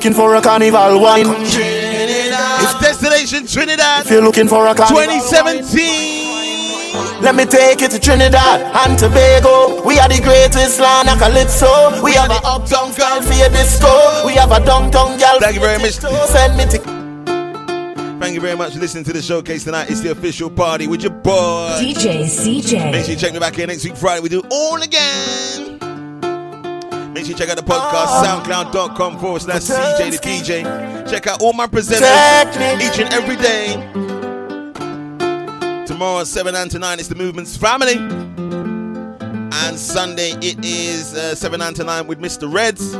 [0.10, 7.22] Looking for a carnival wine, It's Destination Trinidad if you're looking for a carnival 2017.
[7.22, 9.84] Let me take you to Trinidad and Tobago.
[9.86, 12.02] We are the greatest land of calypso.
[12.02, 14.26] We have a uptown girl for your disco.
[14.26, 15.38] We have a downtown girl.
[15.40, 15.99] Thank you very much.
[15.99, 16.80] Send me to
[18.19, 19.91] Thank you very much for listening to the showcase tonight.
[19.91, 21.77] It's the official party with your boy.
[21.80, 22.91] DJ CJ.
[22.91, 24.22] Make sure you check me back here next week Friday.
[24.22, 25.69] We do all again.
[27.40, 28.44] Make sure you check out the podcast,
[28.74, 31.10] soundcloud.com forward slash CJ the DJ.
[31.10, 33.76] Check out all my presenters each and every day.
[35.86, 37.95] Tomorrow, 7 and to 9, it's the Movement's Family.
[37.95, 42.52] And Sunday, it is uh, 7 and to 9 with Mr.
[42.53, 42.94] Reds.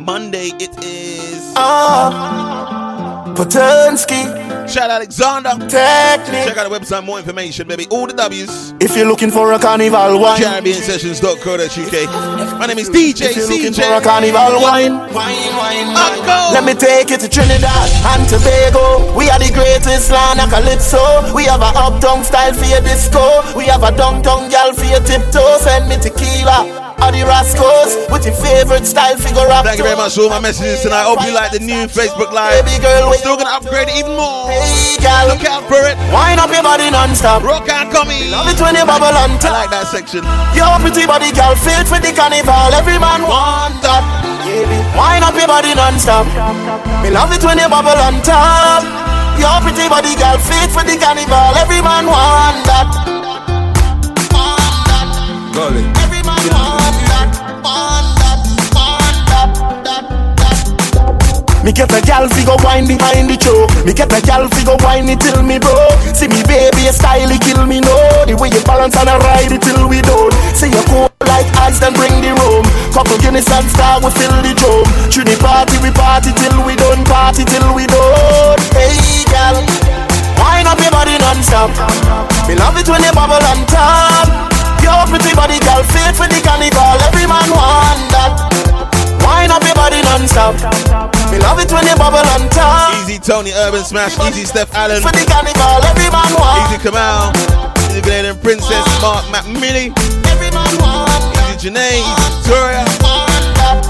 [0.00, 1.52] Monday, it is.
[1.56, 4.43] Ah, Potansky.
[4.66, 5.50] Shout out Alexander.
[5.68, 6.46] Technic.
[6.48, 7.86] Check out the website, more information, baby.
[7.90, 8.72] All the W's.
[8.80, 12.58] If you're looking for a carnival wine, CaribbeanSessions.co.uk.
[12.58, 14.94] My name is DJ if you're looking for a carnival wine,
[16.52, 19.14] let me take you to Trinidad and Tobago.
[19.16, 21.34] We are the greatest land of calypso.
[21.34, 23.42] We have a uptown style for your disco.
[23.56, 25.58] We have a downtown gal for your tiptoe.
[25.58, 26.83] Send me tequila.
[27.02, 29.64] Or the Rascals with your favorite style figure up.
[29.66, 31.04] Thank you very much for all my messages tonight.
[31.04, 32.64] I hope you like the new Facebook Live.
[32.64, 34.48] Baby girl, We're still gonna upgrade it even more.
[34.48, 35.28] Hey, gal.
[35.28, 35.96] Look out for it.
[36.14, 37.42] Wind up your body non-stop.
[37.42, 38.30] Rock and coming.
[38.30, 40.24] Love it when you bubble on I like that section.
[40.56, 42.72] Your pretty body, girl, fit for the carnival.
[42.72, 44.04] Every man want that.
[44.96, 46.24] Wind up your body non-stop.
[47.02, 48.84] Me love it when you bubble on top.
[49.36, 51.52] Your pretty body, girl, fit for the carnival.
[51.58, 52.88] Every man want that.
[55.54, 55.82] Golly.
[55.82, 55.93] Every man
[61.64, 63.72] Me get a gal go wine behind the choke.
[63.88, 65.96] Me get a gal go wine it till me broke.
[66.12, 67.96] See me baby, a style it kill me no.
[68.28, 70.28] The way you balance and I ride it till we don't.
[70.52, 72.68] See you cool like ice, then bring the room.
[72.92, 74.84] Couple Guinness and star, we fill the drum.
[75.08, 77.00] the party, we party till we done.
[77.08, 78.60] Party till we done.
[78.76, 79.56] Hey gal,
[80.36, 81.72] wine up your body non-stop.
[82.44, 84.28] Me love it when you bubble on top.
[84.84, 87.00] Your pretty body, girl, fit for the carnival.
[87.08, 88.36] Every man want that.
[89.24, 91.13] Wine up your body non-stop.
[91.34, 92.94] Me love it when you bubble on top.
[93.02, 96.70] Easy Tony Urban Smash, Easy Steph Allen, For the carnival, every man want.
[96.70, 97.34] Easy Kamal,
[97.90, 99.90] Easy Glenn and Princess, Mark Mac Millie,
[100.30, 101.10] Every man want.
[101.58, 102.86] Easy Janae, Easy Victoria.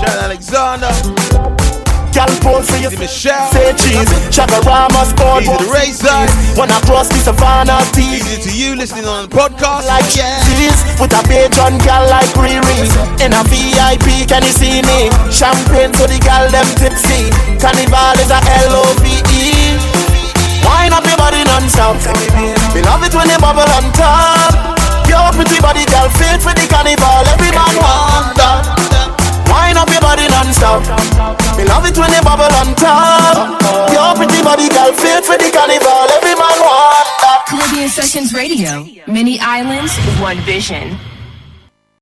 [0.00, 1.23] Jared Alexander.
[2.24, 2.88] Gal pole for you.
[2.96, 3.52] Michelle.
[3.52, 4.08] Say cheese.
[4.32, 5.44] Chagarama sport.
[5.44, 6.24] Easy to raise that.
[6.56, 8.24] When I cross the savannah teeth.
[8.24, 9.84] Easy to you listening on the podcast.
[9.84, 10.80] Like cheese.
[10.96, 12.88] With a Patreon gal like Riri.
[13.20, 15.12] In a VIP, can you see me?
[15.28, 17.28] Champagne for the gal them tipsy.
[17.60, 18.40] Carnival is a
[18.72, 19.76] L-O-V-E.
[20.64, 22.00] Wine up your body non-stop.
[22.72, 24.80] Me love it when you bubble on top.
[25.04, 27.20] Your pretty body girl fit for the carnival.
[27.36, 28.64] Every man want that.
[29.52, 31.43] Wine up your body non-stop.
[31.56, 33.62] Me love it when you bubble on top.
[33.94, 36.06] Your pretty body girl fit for the carnival.
[36.18, 37.46] Every man want that.
[37.48, 38.86] Caribbean Sessions Radio.
[39.06, 40.98] Many islands, one vision.